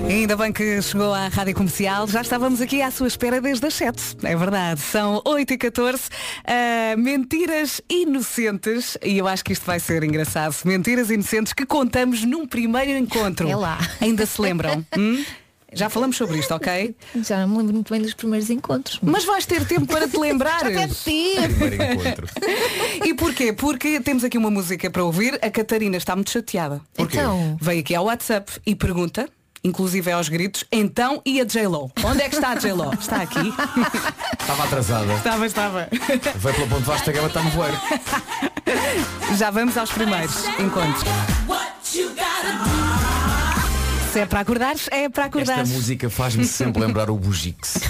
[0.08, 2.06] Ainda bem que chegou à Rádio Comercial.
[2.08, 4.16] Já estávamos aqui à sua espera desde as 7.
[4.24, 4.80] É verdade.
[4.80, 6.02] São 8 e 14
[6.44, 8.98] Ah, mentiras inocentes.
[9.02, 10.54] E eu acho que isto vai ser engraçado.
[10.64, 13.48] Mentiras inocentes que contamos num primeiro encontro.
[13.48, 13.78] É lá.
[14.00, 14.84] Ainda se lembram?
[14.98, 15.24] Hum?
[15.72, 16.94] Já falamos sobre isto, ok?
[17.22, 18.98] Já não me lembro muito bem dos primeiros encontros.
[19.02, 20.60] Mas vais ter tempo para te lembrar.
[20.70, 21.48] Já ter.
[21.48, 22.26] Primeiro encontro.
[23.04, 23.52] E porquê?
[23.52, 25.38] Porque temos aqui uma música para ouvir.
[25.42, 26.80] A Catarina está muito chateada.
[26.94, 27.16] Porquê?
[27.18, 29.28] Então, Veio aqui ao WhatsApp e pergunta,
[29.64, 31.90] inclusive aos gritos, então e a J-Lo?
[32.04, 32.92] Onde é que está a J-Lo?
[32.94, 33.38] Está aqui?
[34.40, 35.12] Estava atrasada.
[35.14, 35.88] Estava, estava.
[36.36, 37.78] Veio pelo ponto vasta gama, está no voeiro.
[39.36, 41.04] Já vamos aos primeiros encontros.
[44.12, 45.70] Se é para acordares, é para Esta acordares.
[45.70, 47.78] música faz-me sempre lembrar o Bugix.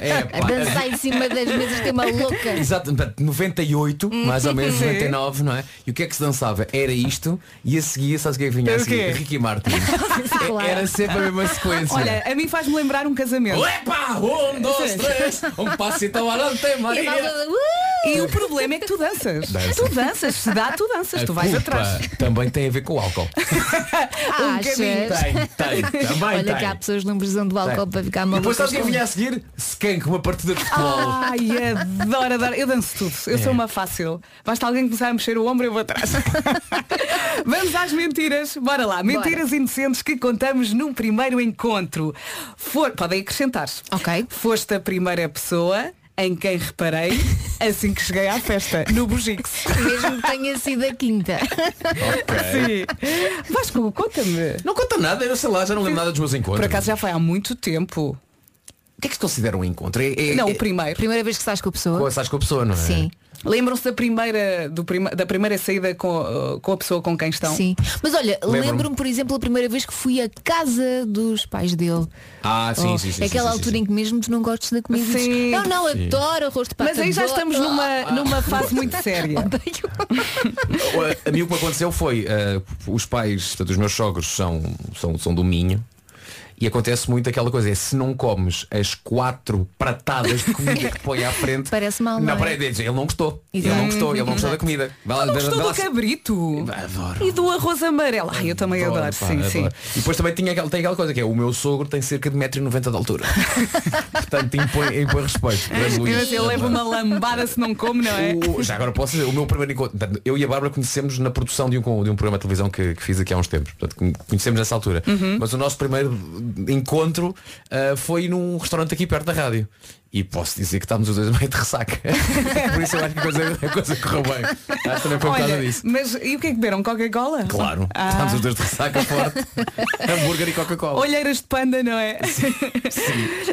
[0.00, 0.46] É, pá.
[0.46, 2.50] dançar em cima das mesas que é uma louca.
[2.56, 4.84] Exato, portanto, 98, mais ou menos Sim.
[4.86, 5.64] 99, não é?
[5.84, 6.66] E o que é que se dançava?
[6.72, 9.12] Era isto e a seguir, sabes o que é que vinha a seguir?
[9.12, 9.70] Ricky Martin.
[10.46, 10.66] Claro.
[10.66, 11.96] Era sempre a mesma sequência.
[11.96, 13.64] Olha, a mim faz-me lembrar um casamento.
[13.64, 14.18] Epa!
[14.18, 17.12] Um, dois, três, um passito adelante, Maria.
[18.06, 19.50] E o problema é que tu danças.
[19.50, 19.74] Dança.
[19.74, 22.08] Tu danças, se dá, tu danças, A tu vais culpa atrás.
[22.18, 23.28] também tem a ver com o álcool.
[24.40, 24.76] Um Achas?
[24.76, 26.56] Tem, tem, também Olha tem.
[26.56, 27.90] que há pessoas precisam do álcool Tem.
[27.90, 28.40] para ficar E malucas.
[28.42, 29.44] depois sabes quem com- vinha a seguir?
[29.56, 30.98] Skank, uma partida de futebol.
[31.08, 31.48] Ai,
[32.02, 32.54] adoro, adoro.
[32.54, 33.12] Eu danço tudo.
[33.26, 33.38] Eu É.
[33.38, 34.20] sou uma fácil.
[34.44, 36.10] Basta alguém começar a mexer o ombro e eu vou atrás.
[37.44, 38.56] Vamos às mentiras.
[38.56, 39.02] Bora lá.
[39.02, 42.14] Mentiras inocentes que contamos num primeiro encontro.
[42.56, 42.90] For...
[42.92, 43.68] Podem acrescentar.
[43.90, 44.26] Ok.
[44.28, 47.12] Foste a primeira pessoa em quem reparei
[47.60, 49.64] assim que cheguei à festa, no Bugix.
[49.82, 51.38] Mesmo que tenha sido a quinta.
[52.52, 53.52] Sim.
[53.52, 54.56] Vasco, conta-me.
[54.64, 56.60] Não conta nada, eu sei lá, já não lembro nada dos meus encontros.
[56.60, 58.16] Por acaso já foi há muito tempo.
[58.98, 60.02] O que é que se considera um encontro?
[60.02, 60.94] É, é, Não, é, o primeiro.
[60.94, 61.98] Primeira vez que estás com a pessoa.
[61.98, 62.76] com, estás com a pessoa, não é?
[62.76, 63.10] Sim.
[63.44, 67.30] Lembram-se da primeira, do prima- da primeira saída com, uh, com a pessoa com quem
[67.30, 67.54] estão?
[67.56, 67.74] Sim.
[68.02, 68.60] Mas olha, Lembro-me.
[68.66, 72.06] lembro-me, por exemplo, a primeira vez que fui à casa dos pais dele.
[72.42, 73.24] Ah, sim, Oh, sim, sim.
[73.24, 73.82] Aquela sim, altura sim.
[73.82, 75.18] em que mesmo tu não gostas da comida.
[75.18, 75.50] Sim.
[75.50, 76.06] Não, não, Sim.
[76.06, 76.90] adoro arroz de pato.
[76.90, 79.38] Mas aí já adoro." estamos numa, numa fase muito séria.
[79.40, 84.26] A- A mim o que me aconteceu foi, eh, os pais, portanto, os meus sogros
[84.26, 84.62] são,
[84.98, 85.82] são, são do Minho.
[86.60, 91.00] E acontece muito aquela coisa, é se não comes as quatro pratadas de comida que
[91.00, 91.70] põe à frente.
[91.72, 92.52] Parece mal, não Não, é?
[92.54, 93.42] ele não gostou.
[93.52, 93.78] Ele Exato.
[93.80, 94.90] não gostou, ele não gostou da comida.
[95.04, 96.66] Vai lá, Não gostou vai lá- do cabrito?
[96.70, 97.26] Adoro.
[97.26, 98.30] E do arroz amarelo.
[98.34, 99.50] Ai, eu também adoro, pá, sim, adoro.
[99.50, 99.68] sim.
[99.96, 102.28] E depois também tinha aquela, tem aquela coisa que é o meu sogro tem cerca
[102.28, 103.24] de 1,90m de altura.
[104.12, 105.70] Portanto impõe, impõe respeito.
[105.70, 108.34] Mas ele leva uma lambada se não come, não é?
[108.48, 111.30] O- já agora posso dizer, o meu primeiro encontro, eu e a Bárbara conhecemos na
[111.30, 113.72] produção de um, de um programa de televisão que, que fiz aqui há uns tempos.
[113.72, 115.02] Portanto, con- conhecemos nessa altura.
[115.06, 115.38] Uhum.
[115.40, 116.10] Mas o nosso primeiro
[116.68, 117.34] encontro
[117.70, 119.68] ah, foi num restaurante aqui perto da rádio.
[120.12, 121.96] E posso dizer que estávamos os dois meio de ressaca.
[122.74, 124.44] Por isso eu acho que a coisa, a coisa correu bem.
[124.44, 124.56] Acho
[124.96, 125.82] que também foi por causa disso.
[125.84, 126.82] mas e o que é que beberam?
[126.82, 127.44] Coca-Cola?
[127.44, 128.08] Claro, Ah.
[128.08, 129.38] estávamos os dois de ressaca forte.
[130.10, 130.98] Hambúrguer e Coca-Cola.
[130.98, 132.18] Olheiras de panda, não é?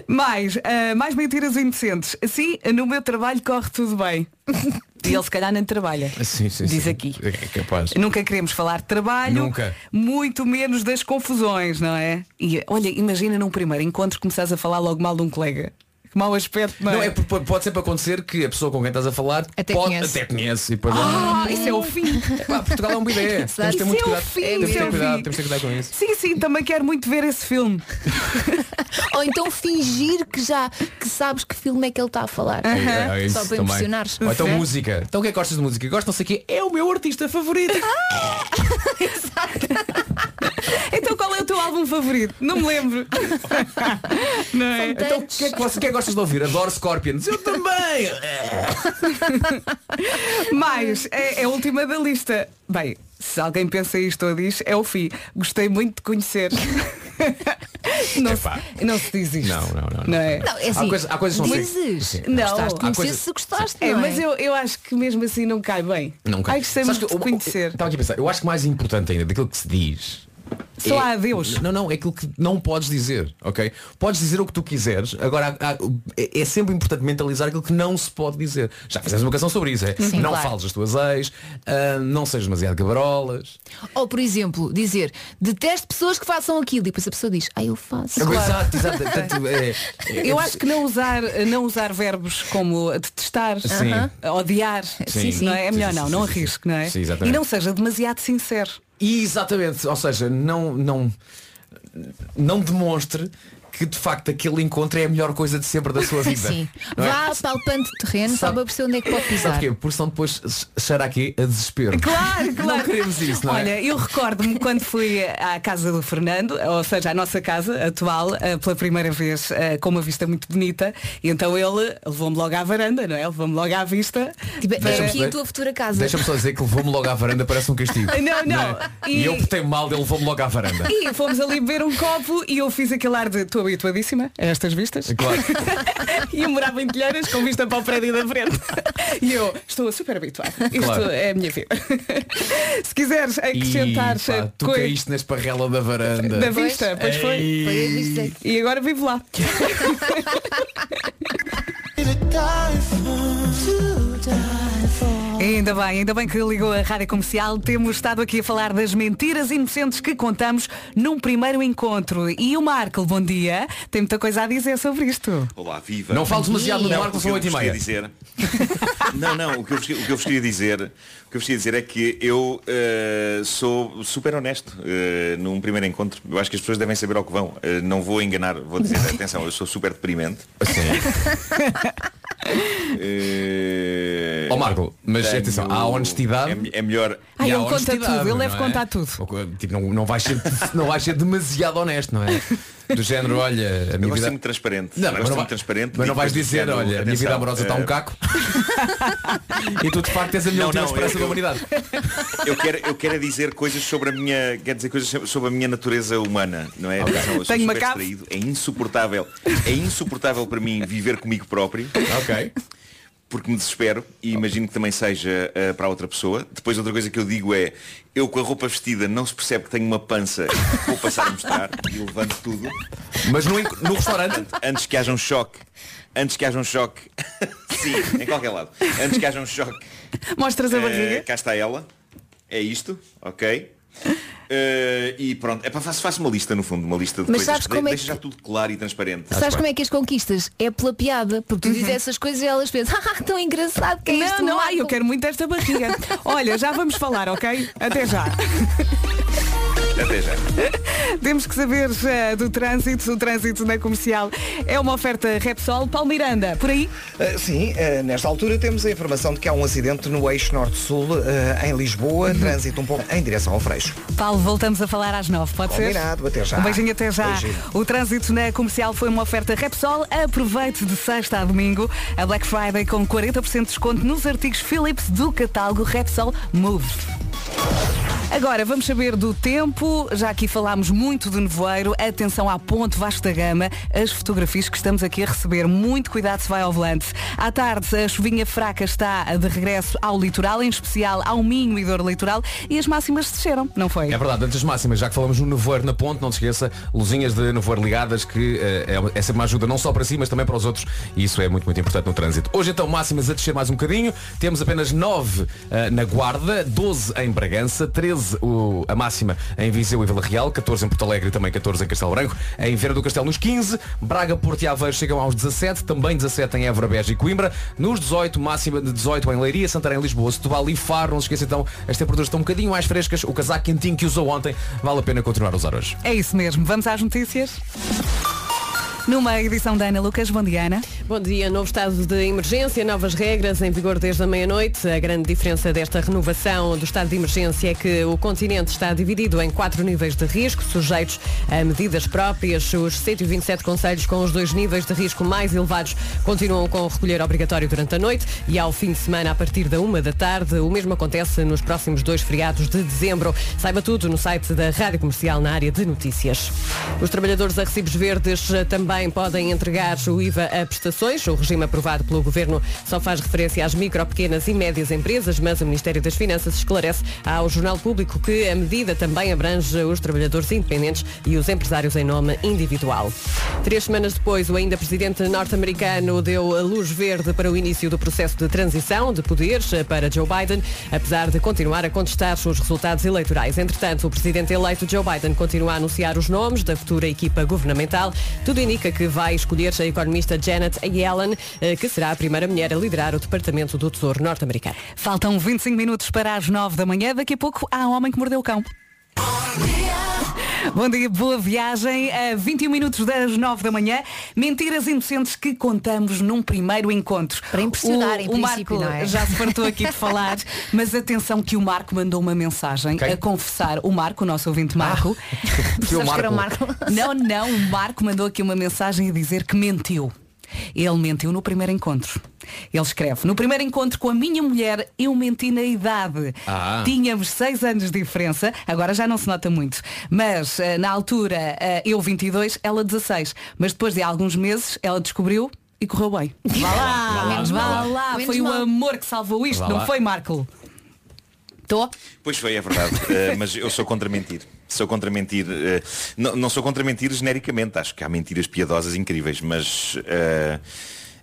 [0.07, 2.15] mais, ah, mais mentiras inocentes.
[2.27, 4.25] Sim, no meu trabalho corre tudo bem.
[5.05, 6.11] E ele se calhar nem trabalha.
[6.23, 6.89] Sim, sim, Diz sim.
[6.89, 7.15] aqui.
[7.21, 7.93] É capaz.
[7.95, 9.75] Nunca queremos falar de trabalho, Nunca.
[9.91, 12.23] muito menos das confusões, não é?
[12.39, 15.71] E olha, imagina num primeiro encontro começares a falar logo mal de um colega.
[16.11, 17.07] Que mau aspecto, não, Não, é?
[17.07, 19.87] é, porque pode sempre acontecer que a pessoa com quem estás a falar Até pode,
[19.87, 20.17] conhece.
[20.17, 20.73] até conhece.
[20.73, 22.19] E depois Ah, isso é o fim.
[22.47, 23.45] Pá, Portugal é um bidé.
[23.55, 24.23] Temos de ter muito Isso é o cuidado.
[24.23, 25.23] fim, Temos é ter o cuidado, fim.
[25.23, 25.89] temos de ter cuidado com isso.
[25.93, 27.81] Sim, sim, também quero muito ver esse filme.
[29.15, 32.61] Ou então fingir que já que sabes que filme é que ele está a falar.
[32.65, 33.63] É, é isso Só para também.
[33.65, 34.19] impressionares.
[34.21, 35.03] Ou então música.
[35.07, 35.87] Então o que é que gostas de música?
[35.89, 36.45] Gosto não sei o quê.
[36.47, 37.73] É o meu artista favorito.
[40.91, 42.33] Então qual é o teu álbum favorito?
[42.39, 43.05] Não me lembro.
[44.53, 44.89] não é?
[44.91, 46.43] Então o que é que, você, que é que gostas de ouvir?
[46.43, 47.27] Adoro Scorpions.
[47.27, 48.11] Eu também.
[50.53, 52.47] Mais, é, é a última da lista.
[52.69, 55.09] Bem, se alguém pensa isto ou diz, é o fim.
[55.35, 56.51] Gostei muito de conhecer.
[58.17, 59.47] não, se, não se diz isto.
[59.49, 60.03] Não, não, não.
[60.07, 60.39] Não é?
[60.39, 62.07] Não, é Há assim, coisas- há coisas que não dizes.
[62.07, 62.21] Sim.
[62.27, 62.43] Não.
[62.43, 65.45] Gostaste de Há coisas- se gostaste, É, não mas eu, eu acho que mesmo assim
[65.45, 66.13] não cai bem.
[66.25, 67.71] Não Ai, gostei Sabes muito que de conhecer.
[67.71, 68.17] Estava aqui a pensar.
[68.17, 70.26] Eu acho que mais importante ainda daquilo que se diz.
[70.77, 71.59] Só há adeus.
[71.61, 73.71] Não, não, é aquilo que não podes dizer, ok?
[73.97, 75.77] Podes dizer o que tu quiseres, agora há- há-
[76.15, 78.69] é, é sempre importante mentalizar aquilo que não se pode dizer.
[78.87, 79.95] Já fizemos uma canção sobre isso, é?
[79.95, 80.47] Sim, não claro.
[80.49, 81.31] fales das tuas ex,
[81.65, 83.59] ah, não sejas demasiado gabarolas.
[83.95, 85.11] Ou, por exemplo, dizer
[85.41, 88.19] detesto pessoas que façam aquilo e depois a pessoa diz, ah, eu faço.
[88.21, 88.97] Exato, exato.
[89.03, 93.91] Portanto, é- é- Eu acho que não usar, não usar verbos como detestar, Sim.
[94.31, 95.45] odiar, Sim, sim.
[95.45, 95.67] não é?
[95.67, 96.89] É melhor Sim, sim, não, sim, não arrisque, não é?
[96.89, 97.33] Sim, exatamente.
[97.33, 98.69] e não seja demasiado sincero.
[98.99, 101.11] Exatamente, ou seja, não, não,
[102.35, 103.29] não demonstre
[103.77, 106.47] que de facto aquele encontro é a melhor coisa de sempre da sua vida.
[106.47, 106.67] Sim.
[106.95, 107.07] Não é?
[107.09, 109.51] Vá palpando terreno Sabe- para perceber onde é que pode Sabe pisar.
[109.53, 109.71] porquê?
[109.73, 110.41] Porque senão depois
[110.77, 111.99] cheira aqui a desespero.
[111.99, 112.77] Claro, claro.
[112.77, 113.61] Não queremos isso, não é?
[113.61, 118.35] Olha, eu recordo-me quando fui à casa do Fernando, ou seja, à nossa casa atual,
[118.35, 122.55] eh, pela primeira vez eh, com uma vista muito bonita, e então ele levou-me logo
[122.55, 123.25] à varanda, não é?
[123.27, 124.31] Levou-me logo à vista.
[124.59, 125.99] Tipo, é Deixa-me aqui a tua futura casa.
[125.99, 128.11] Deixa-me só dizer que levou-me logo à varanda, parece um castigo.
[128.21, 128.61] Não, não.
[128.61, 128.89] é?
[129.07, 129.25] E- E...
[129.25, 130.87] eu portei mal, ele levou-me logo à varanda.
[130.89, 134.45] E fomos ali beber um copo e eu fiz aquele ar de estou habituadíssima a
[134.45, 135.13] estas vistas.
[135.17, 135.43] Claro.
[136.33, 138.59] e eu morava em Telheiras com vista para o prédio da frente.
[139.21, 140.53] E eu estou super habituada.
[140.71, 141.09] Isto Claro.
[141.11, 141.67] é a minha vida.
[142.83, 146.37] Se quiseres acrescentar pá, tu coi- caíste na esparrela da varanda.
[146.39, 147.35] da vista, pois foi.
[147.35, 147.65] Ei.
[147.65, 148.47] Foi a vista.
[148.47, 149.21] E agora vivo lá.
[155.47, 157.57] Ainda bem, ainda bem que ligou a rádio comercial.
[157.57, 162.29] Temos estado aqui a falar das mentiras inocentes que contamos num primeiro encontro.
[162.29, 165.47] E o Marco, bom dia, tem muita coisa a dizer sobre isto.
[165.55, 166.13] Olá, viva.
[166.13, 167.71] Não fales demasiado no Marco, o que são eu oito e vos meia.
[167.71, 168.11] queria dizer.
[169.15, 171.39] não, não, o que, eu, vos- o que eu vos queria dizer, o que eu
[171.39, 176.19] vos queria dizer é que eu eh, sou super honesto eh, num primeiro encontro.
[176.29, 177.53] Eu acho que as pessoas devem saber ao que vão.
[177.63, 180.39] Eh, não vou enganar, vou dizer, atenção, eu sou super deprimente.
[180.59, 182.09] Eh,
[184.49, 186.69] Ó Marco, mas tenho- atenção, há honestidade.
[186.73, 187.17] É, é melhor.
[187.37, 188.57] Há ele conta tudo, ele deve é?
[188.57, 189.07] contar tudo.
[189.57, 190.41] Tipo, não, não, vais ser,
[190.73, 192.41] não vais ser demasiado honesto, não é?
[192.95, 194.21] Do género, olha, a Eu minha gosto de vida.
[194.21, 194.91] ser muito transparente.
[194.97, 195.93] Não, Eu mas não, vai- muito transparente.
[195.97, 198.15] mas não vais dizer, género, olha, a minha vida atenção, amorosa está um eh, caco.
[199.83, 201.59] e tu de facto és a minha Não, última não, esperança eu- da humanidade.
[202.45, 205.51] eu quero, eu quero é dizer coisas sobre a minha quer dizer coisas sobre a
[205.51, 207.01] minha natureza humana não é?
[207.01, 209.27] Atenção, eu Tenho uma é insuportável
[209.65, 211.89] é insuportável para mim viver comigo próprio.
[212.21, 212.51] Ok.
[213.29, 216.47] Porque me desespero e imagino que também seja eh, para a outra pessoa.
[216.49, 217.73] Depois outra coisa que eu digo é
[218.15, 220.47] eu com a roupa vestida não se percebe que tenho uma pança
[220.85, 222.69] vou passar a mostrar e levanto tudo.
[223.29, 224.45] Mas no, no restaurante?
[224.63, 225.59] Antes que haja um choque
[226.17, 227.01] antes que haja um choque
[227.79, 228.69] sim em qualquer lado
[229.01, 229.77] antes que haja um choque
[230.37, 231.23] Mostras a eh, barriga.
[231.23, 231.85] cá está ela.
[232.49, 233.71] É isto, ok?
[234.49, 237.39] Eh, e pronto, é para faço, faço uma lista no fundo, uma lista de Mas
[237.39, 237.53] coisas.
[237.55, 239.27] sabes como é deixa que- já tudo claro e transparente.
[239.35, 240.49] Sabes como é que as conquistas?
[240.57, 241.41] É pela piada.
[241.41, 244.41] Porque tu dizes essas coisas e elas pensam, ah, tão engraçado que é Não, isto.
[244.43, 245.89] não, Marco." ai, eu quero muito esta barriga.
[246.23, 247.69] Olha, já vamos falar, ok?
[247.79, 248.25] Até já.
[250.01, 250.33] Até já.
[251.23, 253.11] Temos que saber eh, do trânsito.
[253.11, 254.29] O trânsito na comercial
[254.65, 255.87] é uma oferta Repsol.
[255.87, 256.89] Paulo Miranda, por aí?
[257.19, 260.53] Uh, sim, uh, nesta altura temos a informação de que há um acidente no eixo
[260.53, 263.95] norte-sul uh, em Lisboa, trânsito um pouco em direção ao Freixo.
[264.15, 266.27] Paulo, voltamos a falar às nove, pode Combinado, ser?
[266.27, 266.59] até já.
[266.59, 267.27] Um beijinho até já.
[267.27, 267.55] Beijinho.
[267.73, 270.05] O trânsito na comercial foi uma oferta Repsol.
[270.11, 275.09] Aproveite de sexta a domingo a Black Friday com 40% de desconto nos artigos Philips
[275.09, 276.85] do catálogo Repsol Move.
[278.31, 279.86] Agora vamos saber do tempo.
[280.13, 281.93] Já aqui falámos muito do nevoeiro.
[281.97, 283.69] Atenção à ponte Vasco da Gama.
[283.93, 285.67] As fotografias que estamos aqui a receber.
[285.67, 287.07] Muito cuidado se vai ao volante.
[287.37, 291.85] À tarde, a chuvinha fraca está de regresso ao litoral, em especial ao Minho e
[291.85, 292.41] Dor Litoral.
[292.69, 294.11] E as máximas desceram, não foi?
[294.11, 296.71] É verdade, antes das máximas, já que falamos no nevoeiro na ponte, não se esqueça,
[296.93, 300.29] luzinhas de nevoeiro ligadas, que eh, é, sempre uma ajuda não só para si, mas
[300.29, 302.49] também para os outros, e isso é muito, muito importante no trânsito.
[302.53, 307.13] Hoje então, máximas a descer mais um bocadinho, temos apenas 9 eh, na Guarda, 12
[307.17, 311.29] em Bragança, 13 o- a máxima em Viseu e Vila Real, 14 em Porto Alegre
[311.29, 314.67] e também 14 em Castelo Branco, em Vera do Castelo nos 15, Braga, Porto e
[314.67, 318.91] Aveiro chegam aos 17, também 17 em Évora, Beja e Coimbra, nos 18, máxima de
[318.91, 322.39] 18 em Leiria, Santarém, Lisboa, Setúbal e Faro, não se esqueça então, as temperaturas estão
[322.39, 325.55] um bocadinho mais frescas, o casaco quentinho que usou ontem, vale a pena continuar a
[325.55, 325.95] usar hoje.
[326.03, 326.65] É isso mesmo.
[326.65, 327.51] Vamos às notícias?
[329.07, 330.81] Numa edição da Ana Lucas, bom dia Ana.
[331.07, 334.85] Bom dia, novo estado de emergência, novas regras em vigor desde a meia-noite.
[334.89, 339.41] A grande diferença desta renovação do estado de emergência é que o continente está dividido
[339.41, 341.17] em quatro níveis de risco, sujeitos
[341.49, 342.73] a medidas próprias.
[342.73, 347.21] Os 127 conselhos com os dois níveis de risco mais elevados continuam com o recolher
[347.21, 350.59] obrigatório durante a noite e ao fim de semana a partir da uma da tarde.
[350.59, 353.33] O mesmo acontece nos próximos dois feriados de dezembro.
[353.57, 356.51] Saiba tudo no site da Rádio Comercial na área de notícias.
[357.01, 360.65] Os trabalhadores a recibos verdes também podem entregar o IVA a
[360.99, 365.61] O regime aprovado pelo Governo só faz referência às micro, pequenas e médias empresas, mas
[365.61, 370.51] o Ministério das Finanças esclarece ao Jornal Público que a medida também abrange os trabalhadores
[370.51, 373.13] independentes e os empresários em nome individual.
[373.63, 377.99] Três semanas depois, o ainda presidente norte-americano deu a luz verde para o início do
[377.99, 383.05] processo de transição de poderes para Joe Biden, apesar de continuar a contestar os resultados
[383.05, 383.59] eleitorais.
[383.59, 388.11] Entretanto, o presidente eleito Joe Biden continua a anunciar os nomes da futura equipa governamental.
[388.43, 392.73] Tudo indica que vai escolher a economista Janet Yellen, eh, que será a primeira mulher
[392.73, 394.75] a liderar o Departamento do Tesouro norte-americano.
[394.95, 397.13] Faltam 25 minutos para as 9 da manhã.
[397.15, 398.63] Daqui a pouco há um homem que mordeu o cão.
[400.75, 402.11] Bom dia, boa viagem.
[402.11, 403.99] A 21 minutos das 9 da manhã.
[404.35, 407.41] Mentiras inocentes que contamos num primeiro encontro.
[407.49, 409.05] Para impressionar, o, em o Marco não é?
[409.05, 410.37] já se fartou aqui de falar,
[410.73, 413.13] mas atenção que o Marco mandou uma mensagem Quem?
[413.13, 413.79] a confessar.
[413.81, 415.15] O Marco, o nosso ouvinte Marco.
[415.79, 416.91] Porque o Sabes que era o Marco- Marco?
[416.91, 420.11] Não, não, o Marco mandou aqui uma mensagem a dizer que mentiu.
[420.75, 422.21] Ele mentiu no primeiro encontro.
[422.73, 426.33] Ele escreve, no primeiro encontro com a minha mulher, eu menti na idade.
[426.45, 426.81] Ah.
[426.85, 429.81] Tínhamos seis anos de diferença, agora já não se nota muito.
[430.09, 433.35] Mas eh, na altura, eh, eu 22, ela 16.
[433.57, 436.33] Mas depois de alguns meses, ela descobriu e correu bem.
[436.45, 437.89] Vá lá, Menos vá mal.
[437.89, 438.11] lá.
[438.13, 438.61] Menos Foi o mal.
[438.61, 439.85] amor que salvou isto, Vá não lá.
[439.85, 440.47] foi, Marco?
[441.63, 441.89] Estou?
[442.23, 442.95] Pois foi, é verdade.
[443.09, 444.41] Eh, mas eu sou contra mentir.
[444.67, 445.45] Sou contra mentir.
[445.49, 445.81] eh,
[446.17, 447.77] não, não sou contra mentir genericamente.
[447.79, 450.59] Acho que há mentiras piedosas incríveis, mas eh,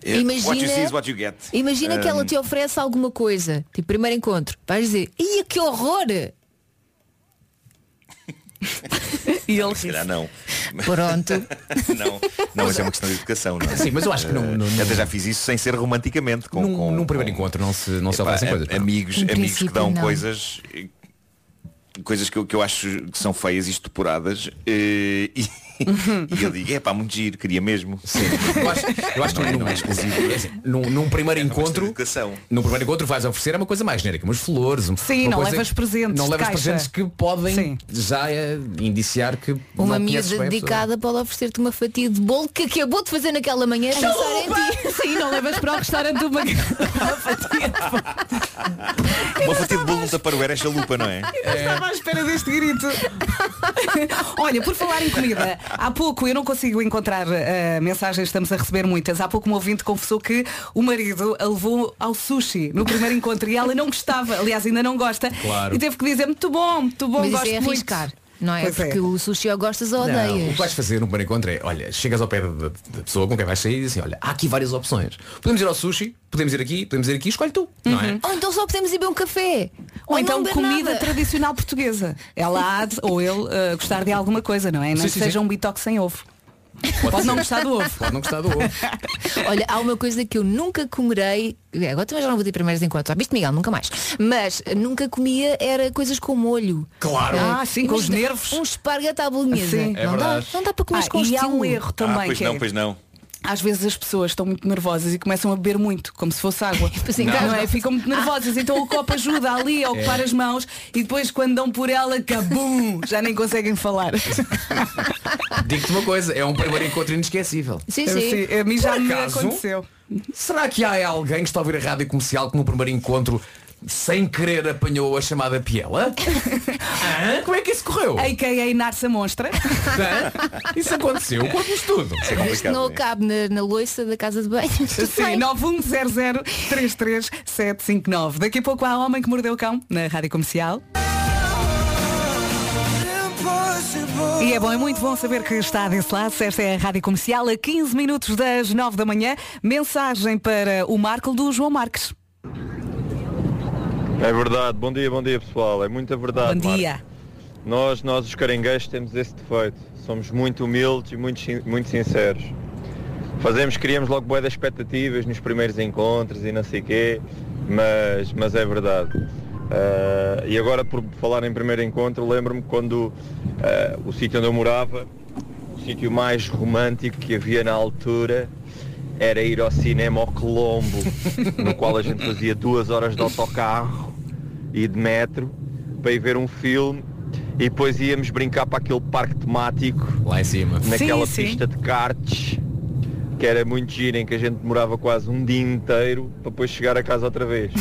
[0.06, 1.34] Eh, Imagina- What you see is what you get.
[1.50, 5.58] Imagina que ela Um, te oferece alguma coisa, tipo primeiro encontro, vais dizer, ia que
[5.58, 6.04] horror!
[9.46, 10.28] E ele Se calhar não.
[10.84, 11.32] Pronto.
[11.98, 12.20] não,
[12.54, 13.76] não, mas é uma questão de educação, não é?
[13.76, 16.48] Sim, mas eu acho que não- Eh, não- Até já fiz isso sem ser romanticamente.
[16.48, 18.68] Com, Num, com- num primeiro encontro não se, não se Epá, oferecem a- coisas.
[18.68, 18.76] não.
[18.76, 20.00] Amigos, amigos que dão não.
[20.02, 20.86] coisas eh,
[22.02, 25.48] coisas que eu, que eu acho que são feias e estuporadas eh, e,
[26.38, 27.98] e eu digo, é pá, muito giro, queria mesmo.
[28.04, 28.20] Sim.
[28.60, 30.34] Eu acho, eu acho que não, é, num- não é exclusivo.
[30.34, 31.94] assim, num, num primeiro É de encontro
[32.50, 35.30] num primeiro encontro vais oferecer é uma coisa mais genérica, umas flores, um- Sim, uma
[35.30, 36.62] não coisa- levas presentes não de levas caixa.
[36.62, 37.78] presentes que podem Sim.
[37.88, 40.50] já eh, indiciar que Uma não conheces miúda bem a pessoa.
[40.50, 44.08] dedicada pode oferecer-te uma fatia de bolo que acabou de fazer naquela manhã a pensar
[44.08, 44.92] em ti.
[45.02, 47.72] Sim, não levas para o restaurante uma, uma fatia.
[49.44, 51.22] Uma fatia de bolo num taparoeira é chalupa, não é?
[51.44, 52.86] Estava à espera deste grito.
[54.38, 58.56] Olha, por falar em comida, há pouco eu não consigo encontrar eh, mensagens, estamos a
[58.56, 59.20] receber muitas.
[59.20, 63.48] Há pouco um ouvinte confessou que o marido a levou ao sushi no primeiro encontro
[63.48, 65.30] e ela não gostava, aliás ainda não gosta.
[65.30, 65.74] Claro.
[65.74, 68.23] E teve que dizer muito bom, muito bom, Mas gosto é muito.
[68.44, 68.62] Não é?
[68.62, 68.84] Pois é.
[68.84, 70.52] Porque o sushi ou gostas ou Não, o odeias.
[70.52, 73.26] que vais fazer no primeiro encontro é, olha, chegas ao pé da, da- da pessoa
[73.26, 75.16] com quem vais sair e diz assim, olha, há aqui várias opções.
[75.40, 78.18] Podemos ir ao sushi, podemos ir aqui, podemos ir aqui, escolhe tu, não é?
[78.22, 79.70] Ou então só podemos ir beber um café.
[80.06, 81.00] Ou então não beber comida nada.
[81.00, 82.14] tradicional portuguesa.
[82.36, 84.92] Ela há de, ou ele eh, gostar de alguma coisa, não é?
[84.94, 85.38] Que sim, seja sim.
[85.38, 86.18] um bitoque sem ovo.
[87.00, 87.90] Pode, Pode não gostar do ovo.
[87.98, 88.58] Pode não gostar do ovo.
[89.48, 91.56] Olha, há uma coisa que eu nunca comerei.
[91.72, 93.08] é, Agora também já não vou ter primeiros encontros.
[93.08, 93.52] Já viste, Miguel?
[93.52, 93.90] Nunca mais.
[94.18, 96.86] Mas nunca comia era coisas com molho.
[97.00, 97.38] Claro.
[97.38, 98.52] Ah, sim, com os nervos.
[98.52, 99.70] Um esparguete à bolonhesa.
[99.76, 99.94] Sim.
[99.96, 102.14] É não, dá, não dá para comer Ah, com e há um erro também.
[102.16, 102.96] ah, pois que não, é- pois não.
[103.46, 106.64] Às vezes as pessoas estão muito nervosas e começam a beber muito, como se fosse
[106.64, 106.90] água.
[107.06, 107.54] Assim, não, não.
[107.54, 107.66] é?
[107.66, 108.56] Ficam muito nervosas.
[108.56, 112.20] Então o copo ajuda ali a ocupar as mãos e depois quando dão por ela,
[112.22, 114.12] cabum, já nem conseguem falar.
[115.66, 117.80] Digo-te uma coisa, é um primeiro encontro inesquecível.
[117.88, 118.54] Sim, Eu sim.
[118.60, 119.38] a mim já Por me acaso?
[119.40, 119.84] aconteceu.
[120.32, 123.40] Será que há alguém que está a ouvir a rádio comercial que no primeiro encontro
[123.86, 126.12] sem querer apanhou a chamada piela?
[126.18, 127.42] Hã?
[127.44, 128.18] Como é que isso correu?
[128.18, 128.74] A.K.A.
[128.74, 129.50] Narsa Monstra.
[129.50, 130.32] Hã?
[130.76, 132.14] Isso aconteceu, conta-nos tudo.
[132.16, 132.72] Isso é Isto complicado.
[132.72, 132.90] não é?
[132.90, 134.68] cabe na, na loiça da casa de banho.
[134.68, 135.38] Sim, bem.
[135.40, 138.38] 910033759.
[138.38, 140.80] Daqui a pouco há Homem que Mordeu o Cão na Rádio Comercial.
[144.42, 146.32] E é bom, é muito bom saber que está desse lado.
[146.38, 149.36] Esta é a Rádio Comercial a 15 minutos das 9 da manhã.
[149.62, 152.12] Mensagem para o Marco do João Marques.
[154.22, 156.58] É verdade, bom dia, bom dia pessoal, é muita verdade.
[156.60, 157.02] Bom dia.
[157.66, 162.44] Nós, nós os caranguejos temos esse defeito, somos muito humildes e muito, muito sinceros.
[163.40, 167.20] Fazemos, criamos logo boas expectativas nos primeiros encontros e não sei quê,
[167.68, 169.10] mas, mas é verdade.
[169.70, 173.12] Ah, e agora por falar em primeiro encontro, lembro-me quando
[173.62, 175.06] ah, o sítio onde eu morava,
[175.76, 178.48] o sítio mais romântico que havia na altura
[179.18, 180.98] era ir ao cinema ao Colombo,
[181.58, 184.12] no qual a gente fazia duas horas de autocarro
[184.72, 185.50] e de metro
[186.02, 187.02] para ir ver um filme
[187.54, 190.80] e depois íamos brincar para aquele parque temático Lá em cima.
[190.86, 191.42] naquela Sim, sim.
[191.44, 192.58] pista de karts
[193.38, 196.70] que era muito giro, em que a gente demorava quase um dia inteiro para depois
[196.70, 197.72] chegar a casa outra vez.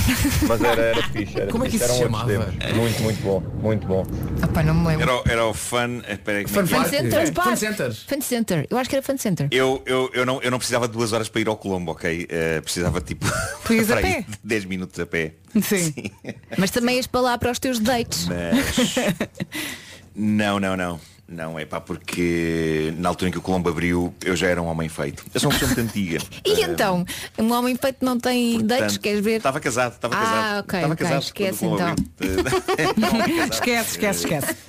[0.48, 2.52] Mas era, era fixe, era Como é que fixe, isso se eram outros chamava?
[2.52, 2.78] tempos.
[2.78, 4.06] Muito, muito bom, muito bom.
[4.42, 5.04] Ah, pá, não me lembro.
[5.04, 6.02] Era, o- era o fun.
[6.08, 6.78] Espera aí, como é Fun que é?
[6.78, 6.89] Fan.
[6.89, 7.56] Center, Fan.
[7.56, 7.94] Center.
[7.94, 8.68] Fan Center.
[8.70, 9.48] Eu acho que era Fan Center.
[9.52, 12.26] Eu, eu, eu, não, eu não precisava de duas horas para ir ao Colombo, ok?
[12.30, 13.26] Eh, precisava tipo
[13.66, 14.22] Tu ias a para aí pé?
[14.28, 15.34] de 10 minutos a pé.
[15.62, 15.94] Sim.
[16.58, 18.28] Mas também és para lá para os teus dates.
[18.28, 18.96] Mas
[20.16, 21.00] não, não, não.
[21.28, 24.68] Não, é pá, porque na altura em que o Colombo abriu eu já era um
[24.68, 25.24] homem feito.
[25.34, 26.20] Eu sou uma pessoa muito antiga.
[26.46, 27.06] E Eh, então,
[27.40, 29.38] um homem feito não tem dates, portanto, queres ver?
[29.38, 30.60] Estava casado, estava Ah, casado.
[30.60, 31.96] ok, estava ok, casado esquece então.
[33.52, 34.56] Esquece, esquece, esquece.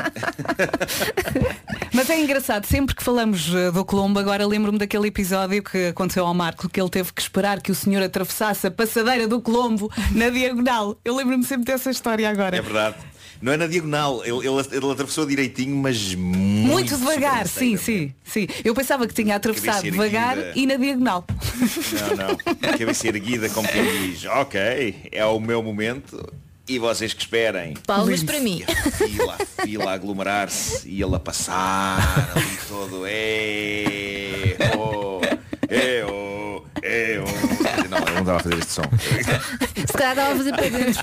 [1.92, 6.26] Mas é engraçado, sempre que falamos eh, do Colombo, agora lembro-me daquele episódio que aconteceu
[6.26, 9.90] ao Marco, que ele teve que esperar que o senhor atravessasse a passadeira do Colombo
[10.12, 10.96] na diagonal.
[11.04, 12.56] Eu lembro-me sempre dessa história agora.
[12.56, 12.96] É verdade.
[13.42, 18.12] Não é na diagonal, ele, ele, ele atravessou direitinho, mas muito, Muito devagar, sim, sim,
[18.24, 18.46] sim.
[18.64, 20.58] Eu pensava que tinha atravessado Cabeça devagar erguida.
[20.58, 21.24] e na diagonal.
[22.00, 22.36] Não, não.
[22.78, 26.32] Cabeça erguida como quem diz, ok, é o meu momento
[26.68, 27.74] e vocês que esperem.
[27.86, 28.64] Palmas para mim.
[28.96, 33.04] Fila, fila a aglomerar-se e ele a passar ali todo.
[33.06, 35.20] É, oh,
[35.68, 37.88] é, oh, é, oh.
[37.88, 38.82] Não, eu não estava a fazer este som.
[39.86, 41.02] Se calhar estava a fazer para dentro.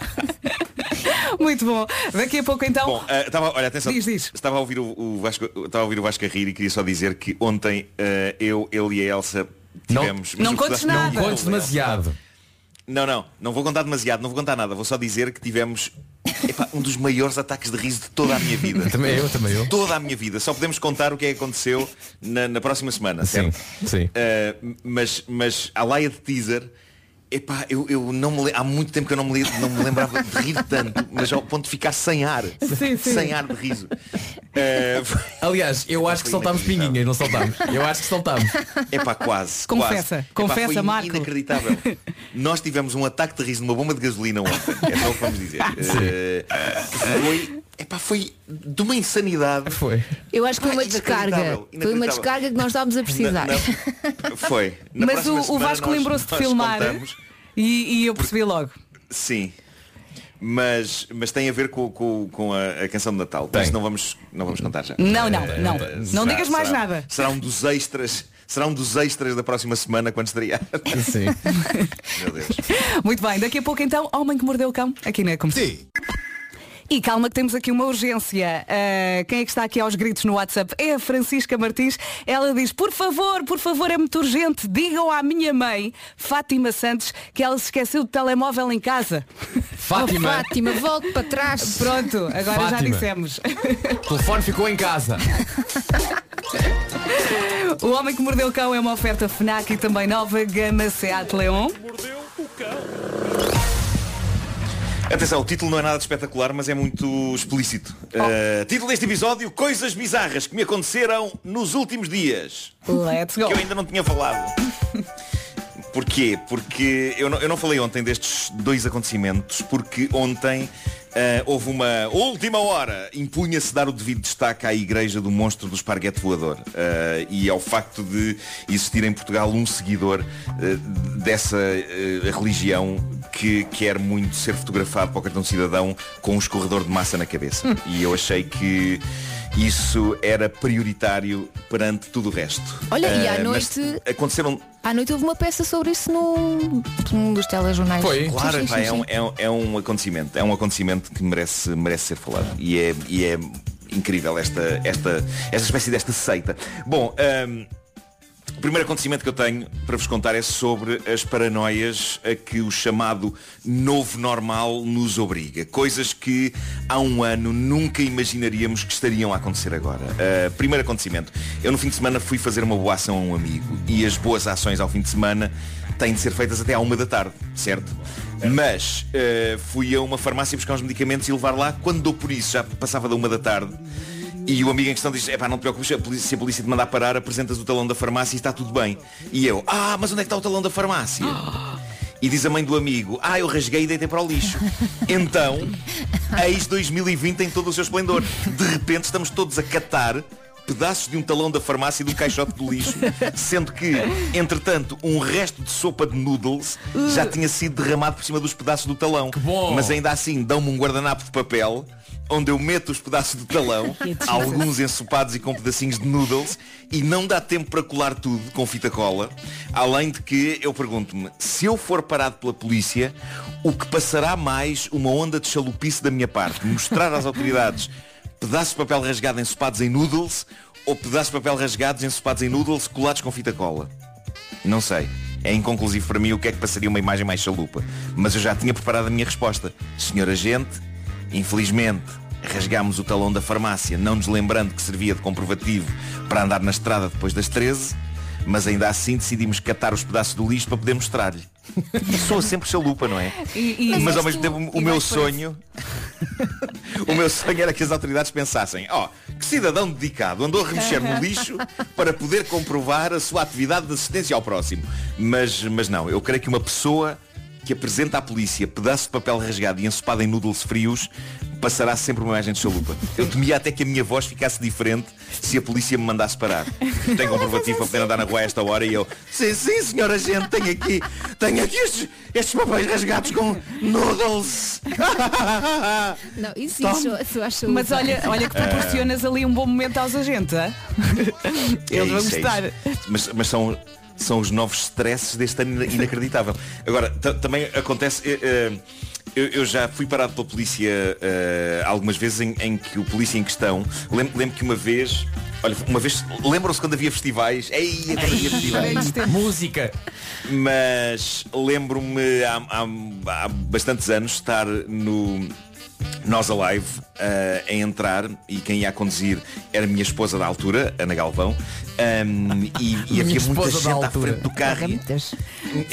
[1.39, 1.85] Muito bom.
[2.13, 2.85] Daqui a pouco então.
[2.85, 4.31] Bom, eh, estava, olha, atenção, Diz, diz.
[4.33, 6.69] Estava a ouvir o, o Vasco, estava a ouvir o Vasco a rir e queria
[6.69, 9.47] só dizer que ontem eh, eu, ele e a Elsa
[9.89, 10.35] Não- tivemos.
[10.35, 11.19] não mas o contes nada.
[11.19, 12.15] Contes demasiado.
[12.87, 15.91] Não, não, não vou contar demasiado, não vou contar nada, vou só dizer que tivemos
[16.47, 18.87] epá, um dos maiores ataques de riso de toda a minha vida.
[18.89, 19.69] Também eu, também eu.
[19.69, 20.39] Toda a minha vida.
[20.41, 21.87] Só podemos contar o que é que aconteceu
[22.21, 23.59] na, na próxima semana, Sim, certo?
[23.87, 24.05] sim.
[24.05, 26.63] Uh, mas, mas a laia de teaser,
[27.31, 30.21] epá, eu, eu não me há muito tempo que eu não me, não me lembrava
[30.21, 32.43] de rir tanto, mas ao ponto de ficar sem ar.
[32.61, 33.13] Sim, sim.
[33.13, 33.87] Sem ar de riso.
[33.87, 37.55] Uh, foi- Aliás, eu acho que soltámos pinguinhas, não soltámos.
[37.73, 38.51] Eu acho que soltámos.
[38.91, 39.65] Epá, quase.
[39.67, 40.13] Confessa, quase.
[40.15, 41.07] Epá, confessa, foi Marco.
[41.15, 41.77] inacreditável.
[42.35, 44.75] Nós tivemos um ataque de riso numa bomba de gasolina ontem.
[44.91, 45.61] É só o que vamos dizer.
[46.01, 46.45] Eh,
[46.89, 49.69] foi, epá, foi de uma insanidade.
[49.71, 50.03] Foi.
[50.31, 51.59] Eu acho que foi uma descarga.
[51.81, 53.47] Foi uma descarga que nós estávamos a precisar.
[53.47, 54.77] Na- Foi.
[54.93, 57.15] Na Mas o, o Vasco lembrou-se de filmar contamos.
[57.55, 58.71] e, e eu percebi logo.
[59.09, 59.51] Sim.
[60.43, 63.47] Mas, mas tem a ver com, com, com a, a canção de Natal.
[63.61, 64.95] Isso não vamos, não vamos contar já.
[64.97, 65.75] Não, não, Eh, não.
[65.75, 67.05] eh, Não digas mais será- nada.
[67.07, 68.25] Será um dos extras.
[68.47, 70.59] Será um dos extras da próxima semana quando estrear.
[71.09, 71.25] Sim.
[72.23, 72.47] Meu Deus.
[73.03, 75.77] Muito bem, daqui a pouco então, Homem que Mordeu o Cão, aqui na Comercial.
[76.91, 78.65] E calma que temos aqui uma urgência.
[78.67, 80.75] Ah, quem é que está aqui aos gritos no WhatsApp?
[80.77, 81.97] É a Francisca Martins.
[82.27, 84.67] Ela diz, por favor, por favor, é muito urgente.
[84.67, 89.25] Digam à minha mãe, Fátima Santos, que ela se esqueceu do telemóvel em casa.
[89.77, 90.29] Fátima.
[90.29, 91.77] Oh, Fátima, volte para trás.
[91.77, 92.89] Pronto, agora já Fátima.
[92.89, 93.39] dissemos.
[93.39, 95.15] O telefone ficou em casa.
[97.81, 101.33] O Homem que Mordeu o Cão é uma oferta FNAC e também nova gama Seat
[101.33, 101.69] Leon.
[105.13, 107.95] Atenção, o título não é nada de espetacular, mas é muito explícito.
[108.05, 112.71] Uh, título deste episódio, Coisas bizarras que me aconteceram nos últimos dias.
[112.87, 113.47] Let's go.
[113.47, 114.49] Que eu ainda não tinha falado.
[115.91, 116.39] Porquê?
[116.47, 120.69] Porque eu não, eu não falei ontem destes dois acontecimentos, porque ontem
[121.13, 125.75] ah, houve uma última hora, impunha-se dar o devido destaque à igreja do monstro do
[125.75, 126.57] esparguete voador.
[126.73, 128.37] Ah, e ao facto de
[128.69, 130.53] existir em Portugal um seguidor ah,
[131.17, 131.57] dessa
[132.33, 132.97] religião
[133.31, 137.25] que quer muito ser fotografado para o cartão cidadão com um escorredor de massa na
[137.25, 137.75] cabeça.
[137.85, 138.99] E eu achei que
[139.57, 142.61] isso era prioritário perante tudo o resto.
[142.89, 146.81] Olha, e à Ah, noite- Aconteceram À noite houve uma peça sobre isso num,
[147.33, 148.01] dos telejornais.
[148.03, 149.03] Claro, Sim, sim, pá, sim, é, um, sim.
[149.07, 150.37] é, um, é um acontecimento.
[150.39, 152.47] É um acontecimento que merece, merece ser falado.
[152.57, 153.37] E é, e é
[153.91, 156.55] incrível esta, esta, esta espécie desta seita.
[156.87, 157.13] Bom,
[157.47, 157.65] hum,
[158.61, 162.61] o primeiro acontecimento que eu tenho para vos contar é sobre as paranoias a que
[162.61, 163.33] o chamado
[163.65, 165.65] novo normal nos obriga.
[165.65, 166.53] Coisas que
[166.87, 170.03] há um ano nunca imaginaríamos que estariam a acontecer agora.
[170.03, 171.33] Uh, primeiro acontecimento.
[171.63, 174.15] Eu no fim de semana fui fazer uma boa ação a um amigo e as
[174.15, 175.51] boas ações ao fim de semana
[175.97, 177.91] têm de ser feitas até à uma da tarde, certo?
[178.47, 181.73] Mas uh, fui a uma farmácia buscar uns medicamentos e levar lá.
[181.81, 183.73] Quando dou por isso, já passava da uma da tarde.
[184.47, 186.63] E o amigo em questão diz, epá, não te preocupes, a polícia- se a polícia
[186.63, 188.97] te mandar parar, apresentas o talão da farmácia e está tudo bem.
[189.31, 191.25] E eu, ah, mas onde é que está o talão da farmácia?
[192.21, 194.57] E diz a mãe do amigo, ah, eu rasguei e deitei para o lixo.
[195.09, 195.59] Então,
[196.45, 198.23] eis 2020 em todo o seu esplendor.
[198.47, 200.23] De repente estamos todos a catar
[200.65, 202.93] pedaços de um talão da farmácia e de um caixote de lixo,
[203.35, 203.91] sendo que,
[204.33, 206.77] entretanto, um resto de sopa de noodles
[207.13, 209.31] já tinha sido derramado por cima dos pedaços do talão.
[209.37, 209.73] bom.
[209.73, 211.83] Mas ainda assim dão-me um guardanapo de papel
[212.31, 213.95] onde eu meto os pedaços do talão,
[214.27, 216.57] alguns ensopados e com pedacinhos de noodles,
[216.91, 219.29] e não dá tempo para colar tudo com fita cola.
[219.73, 223.13] Além de que eu pergunto-me, se eu for parado pela polícia,
[223.63, 226.65] o que passará mais uma onda de chalupice da minha parte?
[226.65, 227.89] Mostrar às autoridades
[228.39, 230.47] pedaços de papel rasgado ensopados em noodles
[230.85, 233.89] ou pedaços de papel rasgados ensopados em noodles colados com fita cola?
[234.63, 235.07] Não sei.
[235.43, 237.83] É inconclusivo para mim o que é que passaria uma imagem mais chalupa.
[238.15, 239.73] Mas eu já tinha preparado a minha resposta.
[239.97, 240.79] Senhor agente,
[241.31, 245.85] infelizmente, rasgámos o talão da farmácia, não nos lembrando que servia de comprovativo
[246.27, 247.95] para andar na estrada depois das 13,
[248.45, 251.43] mas ainda assim decidimos catar os pedaços do lixo para poder mostrar-lhe.
[252.27, 253.31] Sou sempre chalupa, não é?
[253.55, 255.55] E- e- mas ao mesmo tempo o e meu sonho
[257.07, 261.01] o meu sonho era que as autoridades pensassem, ó, que cidadão dedicado andou a remexer
[261.01, 261.57] no lixo
[261.95, 264.83] para poder comprovar a sua atividade de assistência ao próximo.
[265.17, 267.17] Mas, mas não, eu creio que uma pessoa
[267.63, 271.09] que apresenta à polícia pedaço de papel rasgado e ensopado em noodles frios
[271.61, 272.95] passará sempre uma imagem de chalupa.
[273.17, 275.07] Eu temia até que a minha voz ficasse diferente
[275.41, 276.65] se a polícia me mandasse parar.
[277.15, 280.17] Tenho comprovativo para poder andar na rua a esta hora e eu, sim, sim, senhora
[280.17, 280.99] gente, tenho aqui,
[281.39, 284.81] tenho aqui estes, estes papéis rasgados com noodles.
[286.37, 290.15] Não, isso, isso, eu acho Mas olha, olha que proporcionas ali um bom momento aos
[290.15, 290.73] agentes, hã?
[291.89, 292.63] Eles vão isso, é gostar.
[292.65, 292.73] isso.
[293.07, 293.77] Mas, mas são,
[294.15, 296.55] são os novos stresses deste ano inacreditável.
[296.87, 298.21] Agora, ta- também acontece.
[298.29, 298.71] eh, eh,
[299.35, 300.89] eu, eu já fui parado pela polícia
[301.21, 303.83] eh, algumas vezes em, em que o polícia em questão.
[304.11, 305.25] Lembro, lembro que uma vez.
[305.63, 306.25] Olha, uma vez.
[306.43, 307.69] Lembram-se quando havia festivais?
[307.71, 309.13] Ei, quando havia festivais.
[309.27, 309.91] Música.
[310.49, 315.47] Mas lembro-me há, há- há bastantes anos estar no,
[316.25, 317.10] nós a live eh,
[317.67, 319.37] a entrar e quem ia a conduzir
[319.71, 321.55] era a minha esposa da altura, Ana Galvão,
[322.01, 324.87] Ahm, e, e havia muita gente à frente do carro.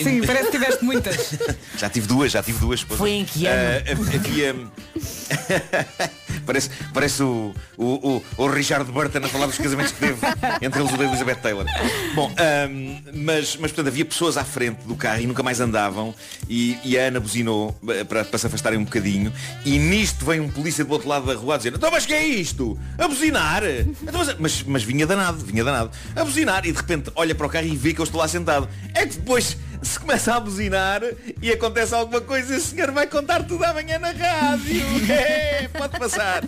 [0.02, 1.34] Sim, parece que tiveste muitas.
[1.76, 2.80] Já tive duas, já tive duas.
[2.80, 2.98] esposas.
[2.98, 3.84] Foi em que ano?
[3.86, 4.56] Ah, havia.
[6.46, 10.18] parece parece o, o, o, o Richard Burton a falar dos casamentos que teve
[10.62, 11.66] entre eles o da Elizabeth Taylor.
[12.14, 16.14] Bom, ahm, mas, mas portanto havia pessoas à frente do carro e nunca mais andavam
[16.48, 19.32] e, e a Ana buzinou eh, para, para se afastarem um bocadinho
[19.64, 22.14] e nisto vem um polícia do outro lado da rua a dizer então mas que
[22.14, 22.78] é isto?
[22.96, 23.62] A buzinar?
[23.64, 25.90] Então, mas, mas, mas vinha danado, vinha danado.
[26.14, 28.28] A buzinar e de repente olha para o carro e vê que eu estou lá
[28.28, 28.68] sentado.
[28.94, 31.02] É que depois se começa a buzinar
[31.40, 34.82] e acontece alguma coisa, esse senhor vai contar tudo amanhã na rádio.
[35.08, 36.42] É, pode passar.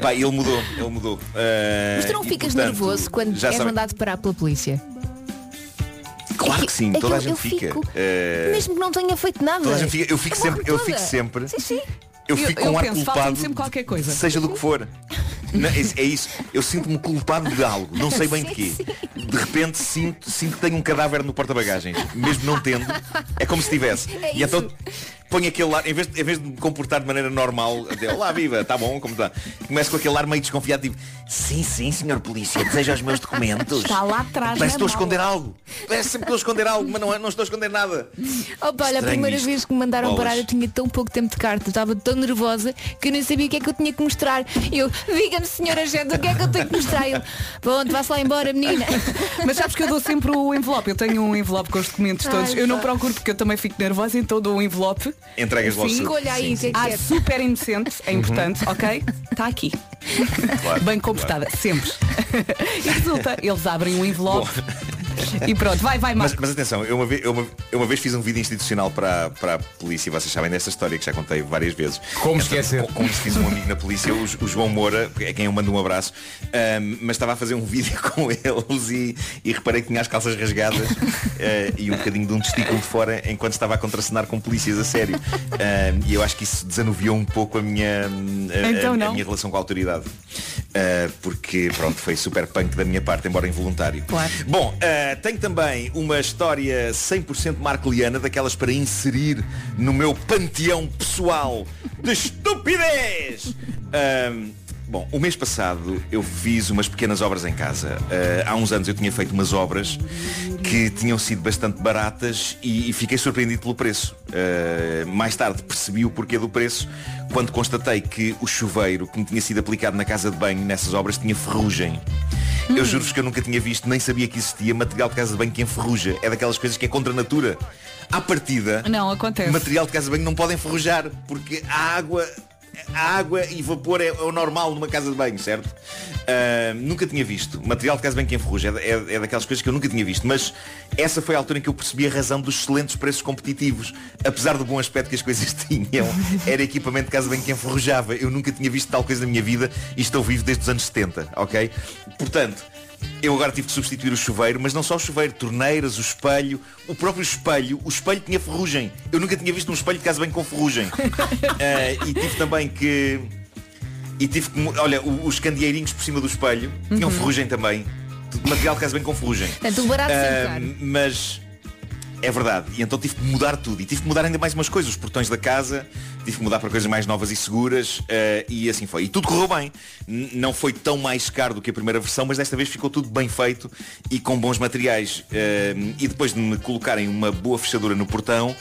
[0.00, 1.18] Pá, ele mudou, ele mudou.
[1.34, 4.34] Ah, Mas tu não e, ficas portanto, nervoso quando já és sabem- mandado parar pela
[4.34, 4.80] polícia?
[6.36, 7.66] Claro que sim, É que toda a gente eu fica.
[7.68, 9.62] fico- Ah, Mesmo que não tenha feito nada.
[9.64, 10.12] toda a gente fica.
[10.12, 11.48] Eu fico sempre, eu fico sempre.
[11.48, 11.80] Sim, sim.
[12.28, 13.36] Eu fico eu com um ar penso, culpado.
[13.36, 14.12] sempre qualquer coisa.
[14.12, 14.86] Seja do que for.
[15.52, 16.28] Não, é, é isso.
[16.54, 17.88] Eu sinto-me culpado de algo.
[17.96, 18.72] Não sei bem de quê.
[19.16, 21.96] De repente sinto, sinto que tenho um cadáver no porta-bagagens.
[22.14, 22.86] Mesmo não tendo.
[23.38, 24.08] É como se tivesse.
[24.22, 24.68] É e então
[25.30, 28.06] ponho aquele ar, em vez, de- em vez de me comportar de maneira normal, de,
[28.08, 29.30] olá viva, está bom, como está?
[29.66, 30.96] Começo com aquele ar meio desconfiado, tipo,
[31.28, 33.82] sim, sim, senhor polícia, deseja os meus documentos.
[33.84, 34.58] Está lá atrás.
[34.58, 35.56] Parece que na estou a esconder algo.
[35.86, 38.08] Parece sempre que estou a esconder algo, mas não, é- não estou a esconder nada.
[38.60, 39.46] Opa, olha, a primeira isto.
[39.46, 40.24] vez que me mandaram Bolas.
[40.24, 43.22] parar eu tinha tão pouco tempo de carta, eu estava tão nervosa que eu nem
[43.22, 44.44] sabia o que é que eu tinha que mostrar.
[44.72, 47.08] Eu, diga-me senhora agente, o que é que eu tenho que mostrar?
[47.08, 47.22] Ele,
[47.60, 48.84] pronto, vá-se lá embora, menina.
[49.46, 50.90] Mas sabes que eu dou sempre o envelope.
[50.90, 52.54] Eu tenho um envelope com os documentos Ai, todos.
[52.56, 55.14] eu não procuro porque eu também fico nervosa, então dou um envelope.
[55.36, 56.06] Entregas logo Sim.
[56.06, 56.96] Olha aí, que é que Ah, é?
[56.96, 59.02] super inocente, é importante, ok?
[59.30, 59.72] Está aqui.
[60.62, 61.90] Claro, Bem comportada, sempre.
[62.84, 64.50] e resulta, eles abrem um envelope
[65.46, 66.42] e pronto, vai, vai, Mas, Marco.
[66.42, 69.30] mas atenção, eu uma, vez, eu, uma, eu uma vez fiz um vídeo institucional para,
[69.30, 72.00] para a polícia, vocês sabem desta história que já contei várias vezes.
[72.20, 72.82] Como Então, esquecer?
[72.82, 75.52] Com, com isso fiz um amigo na polícia, o, o João Moura, é quem eu
[75.52, 76.12] mando um abraço,
[76.52, 80.08] ahm, mas estava a fazer um vídeo com eles e, e reparei que tinha as
[80.08, 80.88] calças rasgadas
[81.38, 84.78] eh, e um bocadinho de um testículo de fora enquanto estava a contracenar com polícias
[84.78, 85.18] a sério.
[85.52, 88.96] Ahm, e eu acho que isso desanuviou um pouco a minha, a- a- Então a
[88.96, 89.12] não.
[89.12, 90.04] minha relação com a autoridade.
[90.70, 94.04] Uh, porque pronto, foi super punk da minha parte, embora involuntário.
[94.06, 94.30] Claro.
[94.46, 99.44] Bom, uh, tenho também uma história 100% marcoliana, daquelas para inserir
[99.78, 101.66] no meu panteão pessoal
[102.02, 103.54] de estupidez.
[104.32, 107.96] Um, Bom, o mês passado eu fiz umas pequenas obras em casa.
[107.96, 109.96] Uh, há uns anos eu tinha feito umas obras
[110.64, 114.16] que tinham sido bastante baratas e, e fiquei surpreendido pelo preço.
[114.30, 116.88] Uh, mais tarde percebi o porquê do preço
[117.32, 120.92] quando constatei que o chuveiro que me tinha sido aplicado na casa de banho nessas
[120.92, 122.00] obras tinha ferrugem.
[122.76, 125.38] Eu juro-vos que eu nunca tinha visto, nem sabia que existia material de casa de
[125.38, 126.16] banho que enferruja.
[126.22, 127.58] É daquelas coisas que é contra a natura.
[128.10, 129.50] À partida, Não, acontece.
[129.50, 132.26] material de casa de banho não pode enferrujar, porque a água,
[132.94, 135.68] a água e vapor é, é o normal numa casa de banho, certo?
[136.30, 137.60] Ah, nunca tinha visto.
[137.66, 139.88] Material de casa de banho que enferruja é, é, é daquelas coisas que eu nunca
[139.88, 140.26] tinha visto.
[140.26, 140.54] Mas
[140.96, 143.92] essa foi a altura em que eu percebi a razão dos excelentes preços competitivos.
[144.24, 146.06] Apesar do bom aspecto que as coisas tinham,
[146.46, 148.14] era equipamento de casa de banho que enferrujava.
[148.14, 150.84] Eu nunca tinha visto tal coisa na minha vida e estou vivo desde os anos
[150.84, 151.70] 70, ok?
[152.18, 152.62] Portanto,
[153.22, 156.60] eu agora tive de substituir o chuveiro, mas não só o chuveiro, torneiras, o espelho,
[156.88, 158.90] o próprio espelho, o espelho tinha ferrugem.
[159.12, 160.88] Eu nunca tinha visto um espelho de casa bem com ferrugem.
[160.94, 163.20] Ah, e tive também que.
[164.18, 164.60] E tive que.
[164.78, 167.14] Olha, os candeeirinhos por cima do espelho tinham Uhum.
[167.16, 167.84] ferrugem também.
[168.48, 169.48] Material de casa bem com ferrugem.
[169.48, 170.76] Portanto, o barato caro.
[170.80, 171.40] mas
[172.22, 172.66] é verdade.
[172.76, 173.80] E então tive que mudar tudo.
[173.80, 174.90] E tive que mudar ainda mais umas coisas.
[174.90, 175.86] Os portões da casa,
[176.24, 178.02] tive que mudar para coisas mais novas e seguras.
[178.08, 179.04] eh, e assim foi.
[179.04, 179.72] E tudo correu bem.
[180.06, 183.08] Não foi tão mais caro do que a primeira versão, mas desta vez ficou tudo
[183.08, 183.70] bem feito
[184.10, 185.24] e com bons materiais.
[185.32, 188.54] Eh, e depois de me colocarem uma boa fechadura no portão,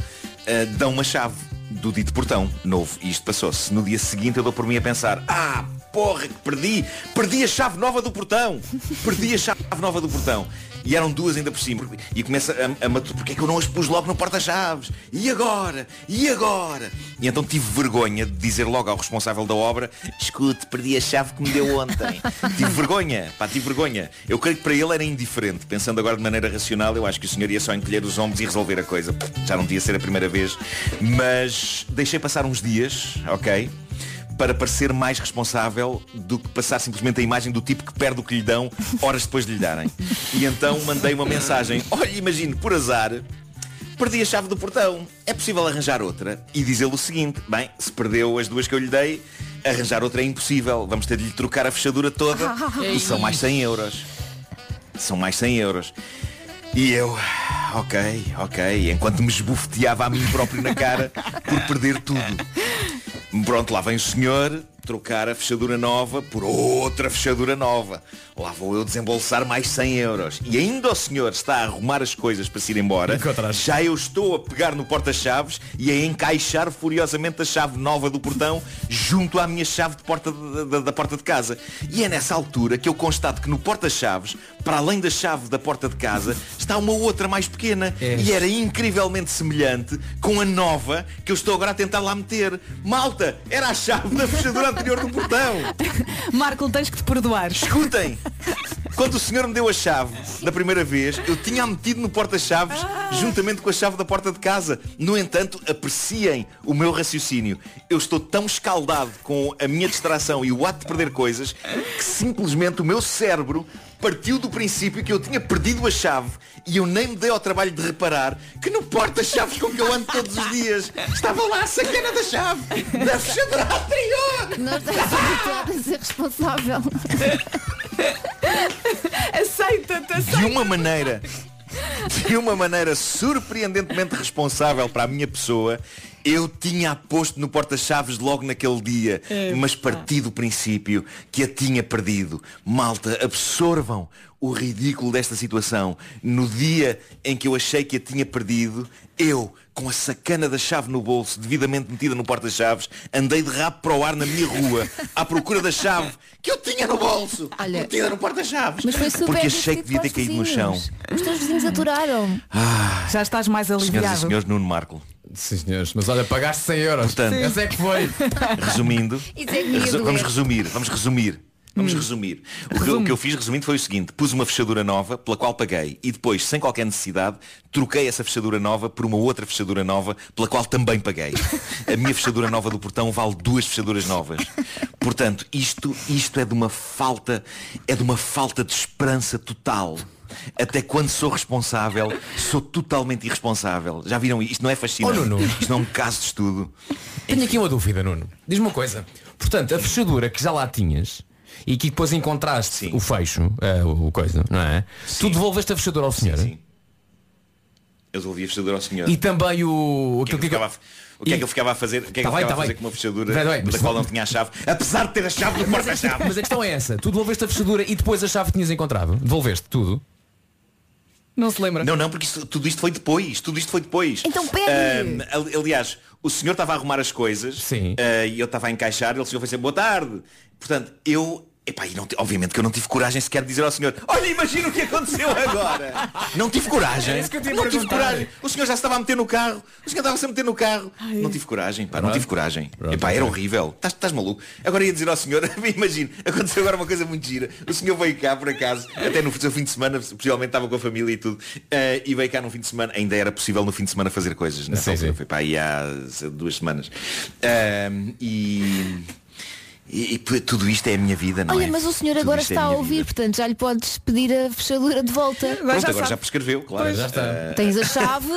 [0.45, 1.35] eh, dão uma chave
[1.69, 2.97] do dito portão novo.
[3.01, 3.73] E isto passou-se.
[3.73, 5.65] No dia seguinte eu dou por mim a pensar, ah,
[5.99, 6.85] porra, que perdi!
[7.13, 8.61] Perdi a chave nova do portão!
[9.03, 10.47] Perdi a chave nova do portão!
[10.85, 11.85] E eram duas ainda por cima.
[12.15, 14.89] E começa a, a matu- porque é que eu não as pus logo no porta-chaves?
[15.11, 15.85] E agora?
[16.07, 16.89] E agora?
[17.19, 19.91] E então tive vergonha de dizer logo ao responsável da obra,
[20.21, 22.21] escute, perdi a chave que me deu ontem.
[22.55, 24.09] tive vergonha, pá, tive vergonha.
[24.27, 25.65] Eu creio que para ele era indiferente.
[25.65, 28.39] Pensando agora de maneira racional, eu acho que o senhor ia só encolher os ombros
[28.39, 29.13] e resolver a coisa.
[29.45, 30.57] Já não devia ser a primeira vez.
[31.01, 33.69] Mas deixei passar uns dias, ok?
[34.39, 38.23] Para parecer mais responsável do que passar simplesmente a imagem do tipo que perde o
[38.23, 38.71] que lhe dão
[39.01, 39.91] horas depois de lhe darem.
[40.33, 41.83] E então mandei uma mensagem.
[41.91, 43.11] Olha, imagine, por azar,
[43.97, 45.05] perdi a chave do portão.
[45.25, 46.41] É possível arranjar outra?
[46.53, 49.21] E diz-lhe o seguinte, bem, se perdeu as duas que eu lhe dei,
[49.65, 50.87] arranjar outra é impossível.
[50.87, 52.55] Vamos ter de lhe trocar a fechadura toda
[52.95, 54.05] e são mais 100 euros.
[54.97, 55.93] São mais 100 euros.
[56.73, 57.17] E eu,
[57.73, 61.11] ok, ok, enquanto me esbofeteava a mim próprio na cara
[61.43, 62.19] por perder tudo.
[63.45, 68.01] Pronto, lá vem o senhor trocar a fechadura nova por outra fechadura nova.
[68.39, 70.39] Lá vou eu desembolsar mais 100 euros.
[70.45, 73.15] E ainda o senhor está a arrumar as coisas para se ir embora.
[73.51, 78.17] Já eu estou a pegar no porta-chaves e a encaixar furiosamente a chave nova do
[78.17, 81.57] portão junto à minha chave de porta da, da- da porta de casa.
[81.91, 85.59] E é nessa altura que eu constato que no porta-chaves, para além da chave da
[85.59, 87.93] porta de casa, está uma outra mais pequena.
[87.99, 92.57] E era incrivelmente semelhante com a nova que eu estou agora a tentar lá meter.
[92.85, 95.55] Malta, era a chave da fechadura anterior do portão.
[96.31, 97.51] Marco, tens que te perdoar.
[97.51, 98.17] Escutem!
[98.95, 100.13] Quando o senhor me deu a chave
[100.43, 102.79] da primeira vez, eu tinha-a metido no porta-chaves
[103.13, 104.79] juntamente com a chave da porta de casa.
[104.97, 107.57] No entanto, apreciem o meu raciocínio.
[107.89, 112.03] Eu estou tão escaldado com a minha distração e o ato de perder coisas que
[112.03, 113.65] simplesmente o meu cérebro
[113.99, 116.31] partiu do princípio que eu tinha perdido a chave
[116.65, 119.91] e eu nem me dei ao trabalho de reparar que no porta-chaves com que eu
[119.91, 124.59] ando todos os dias estava lá a sacana da chave da fechadura anterior.
[124.59, 126.81] Não estás habituado a ser responsável.
[129.33, 131.21] Aceita-te, de uma maneira
[132.27, 135.79] de uma maneira surpreendentemente responsável para a minha pessoa
[136.23, 141.47] eu tinha aposto no porta-chaves logo naquele dia É, mas parti do princípio que a
[141.47, 142.41] tinha perdido.
[142.65, 144.07] Malta, absorvam
[144.39, 145.97] o ridículo desta situação.
[146.21, 150.57] No dia em que eu achei que a tinha perdido eu, com a sacana da
[150.57, 154.45] chave no bolso devidamente metida no porta-chaves andei de rabo para o ar na minha
[154.47, 156.11] rua à procura da chave
[156.41, 159.83] que eu tinha no bolso Olha, metida no porta-chaves Mas foi super porque achei que
[159.83, 160.73] devia ter caído no chão.
[160.73, 162.39] Os teus vizinhos aturaram.
[163.11, 164.17] Já estás mais Senhoras e aliviado.
[164.19, 165.01] senhores, Nuno Marco.
[165.33, 167.05] Sim, senhores, mas olha, pagaste 100 euros.
[167.07, 167.59] Portanto, Sim.
[167.59, 168.09] É que foi.
[168.61, 170.03] Resumindo, é que resu- doer.
[170.05, 171.39] vamos resumir, vamos resumir.
[171.75, 171.97] Vamos Hum.
[171.97, 172.41] resumir.
[172.75, 175.37] O que, o que eu fiz resumindo foi o seguinte, pus uma fechadura nova pela
[175.37, 177.37] qual paguei e depois, sem qualquer necessidade,
[177.71, 181.33] troquei essa fechadura nova por uma outra fechadura nova pela qual também paguei.
[181.87, 184.39] A minha fechadura nova do portão vale duas fechaduras novas.
[184.99, 187.43] Portanto, isto, isto é de uma falta,
[187.87, 189.97] é de uma falta de esperança total.
[190.59, 194.03] Até quando sou responsável, sou totalmente irresponsável.
[194.05, 194.61] Já viram isto?
[194.61, 195.19] Não é fascinante.
[195.19, 195.43] Oh, Nuno.
[195.45, 196.73] Isto não é um caso de estudo.
[197.25, 198.29] Tenho aqui uma dúvida, Nuno.
[198.47, 199.05] Diz-me uma coisa.
[199.37, 201.21] Portanto, a fechadura que já lá tinhas
[201.65, 204.83] e que depois encontraste o fecho, eh, o coisa, não é?
[205.19, 206.37] Tu devolveste a fechadura ao senhor?
[208.11, 209.07] Eu devolvi a fechadura ao senhor.
[209.07, 210.21] E também o...
[210.21, 210.69] O que é que eu ficava a,
[211.19, 211.99] o que é que eu ficava a fazer?
[211.99, 212.75] O que é que Tá eu bem, ficava tá a fazer bem.
[212.77, 214.49] com uma fechadura Vai, vai, da qual não tinha a chave?
[214.65, 216.23] Apesar de ter a chave do porta-chave.
[216.25, 216.97] mas a questão é essa.
[216.97, 219.15] Tu devolveste a fechadura e depois a chave que tinhas encontrado?
[219.17, 220.01] Devolveste tudo?
[221.35, 221.83] Não se lembra?
[221.85, 223.39] Não, não, porque isto- tudo isto foi depois.
[223.41, 224.23] Tudo isto foi depois.
[224.25, 225.23] Então pede.
[225.55, 227.63] Aliás, o senhor estava a arrumar as coisas
[227.97, 230.21] ah, e eu estava a encaixar e o senhor foi dizer boa tarde.
[230.59, 231.45] Portanto, eu.
[231.65, 234.25] Epá, e não, obviamente que eu não tive coragem sequer de dizer ao senhor Olha,
[234.25, 236.09] imagina o que aconteceu agora.
[236.35, 237.15] Não tive coragem.
[237.19, 238.27] É Não tive coragem.
[238.41, 239.61] O senhor já estava a meter no carro.
[239.85, 240.91] O senhor estava-se a meter no carro.
[240.99, 242.71] Não tive coragem, pá, não tive coragem.
[242.91, 243.73] Epá, era horrível.
[243.75, 244.41] Estás- Estás maluco?
[244.65, 245.43] Agora ia dizer ao senhor
[245.75, 247.49] Imagina, aconteceu agora uma coisa muito gira.
[247.67, 250.75] O senhor veio cá, por acaso Até no seu fim de semana Possivelmente estava com
[250.75, 251.37] a família e tudo
[251.69, 254.09] eh, E veio cá no fim de semana Ainda era possível no fim de semana
[254.09, 255.13] fazer coisas nessa Sim, sim.
[255.13, 255.83] Foi para aí há
[256.31, 256.89] duas semanas.
[257.43, 259.03] Ahm, E...
[259.91, 261.67] E, e tudo isto é a minha vida, não Olha, é?
[261.67, 263.05] mas o senhor Tudo agora isto é está a ouvir, vida.
[263.05, 265.47] portanto já lhe podes pedir a fechadura de volta.
[265.55, 266.93] Pronto, agora já prescreveu, claro.
[266.93, 267.21] Já está.
[267.23, 268.27] Ah, Tens a chave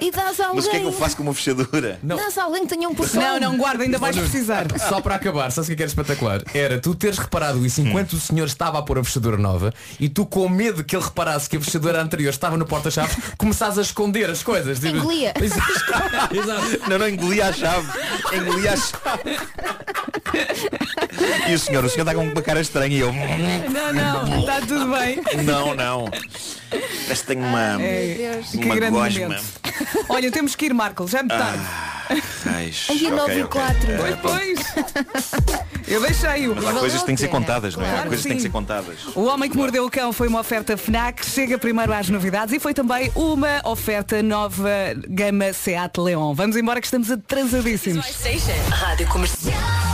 [0.00, 0.56] e dás a alguém.
[0.56, 1.98] Mas o que é que eu faço com uma fechadura?
[2.00, 3.20] Dás a alguém que tenha um portão.
[3.20, 4.66] Não, não, guarda, ainda vais precisar.
[4.88, 6.42] Só para acabar, sabes o que é espetacular?
[6.54, 10.08] Era tu teres reparado isso enquanto o senhor estava a pôr a fechadura nova e
[10.08, 13.82] tu com medo que ele reparasse que a fechadura anterior estava no porta-chaves, começares a
[13.82, 14.78] esconder as coisas.
[14.78, 15.34] Tipo- Engolia.
[15.42, 16.88] Exato.
[16.88, 17.88] Não, não, engolia a chave.
[18.32, 19.40] Engolia a chave.
[21.48, 23.12] E o senhor, o senhor está com uma cara estranha e eu.
[23.12, 25.20] Não, não, está tudo bem.
[25.44, 26.10] Não, não.
[26.70, 27.76] Parece que tenho uma.
[27.76, 29.20] Ai, que uma grande gosma.
[29.22, 29.44] momento.
[30.08, 31.62] Olha, temos que ir, Marco, já me tarde.
[32.44, 32.86] Raios.
[32.90, 33.60] Aí a Ok, 9 e ok.
[33.60, 33.90] 4.
[33.92, 34.60] Eh, Pois.
[35.86, 36.54] Eu deixei-o.
[36.54, 37.98] Mas há coisas que têm que ser contadas, não é?
[38.00, 38.96] Há coisas que que têm que ser contadas.
[39.14, 42.58] O Homem que Mordeu o Cão foi uma oferta FNAC, chega primeiro às novidades e
[42.60, 44.70] foi também uma oferta nova
[45.08, 46.34] gama Seat Leon.
[46.34, 48.04] Vamos embora que estamos atrasadíssimos.
[48.70, 49.89] Rádio Comercial.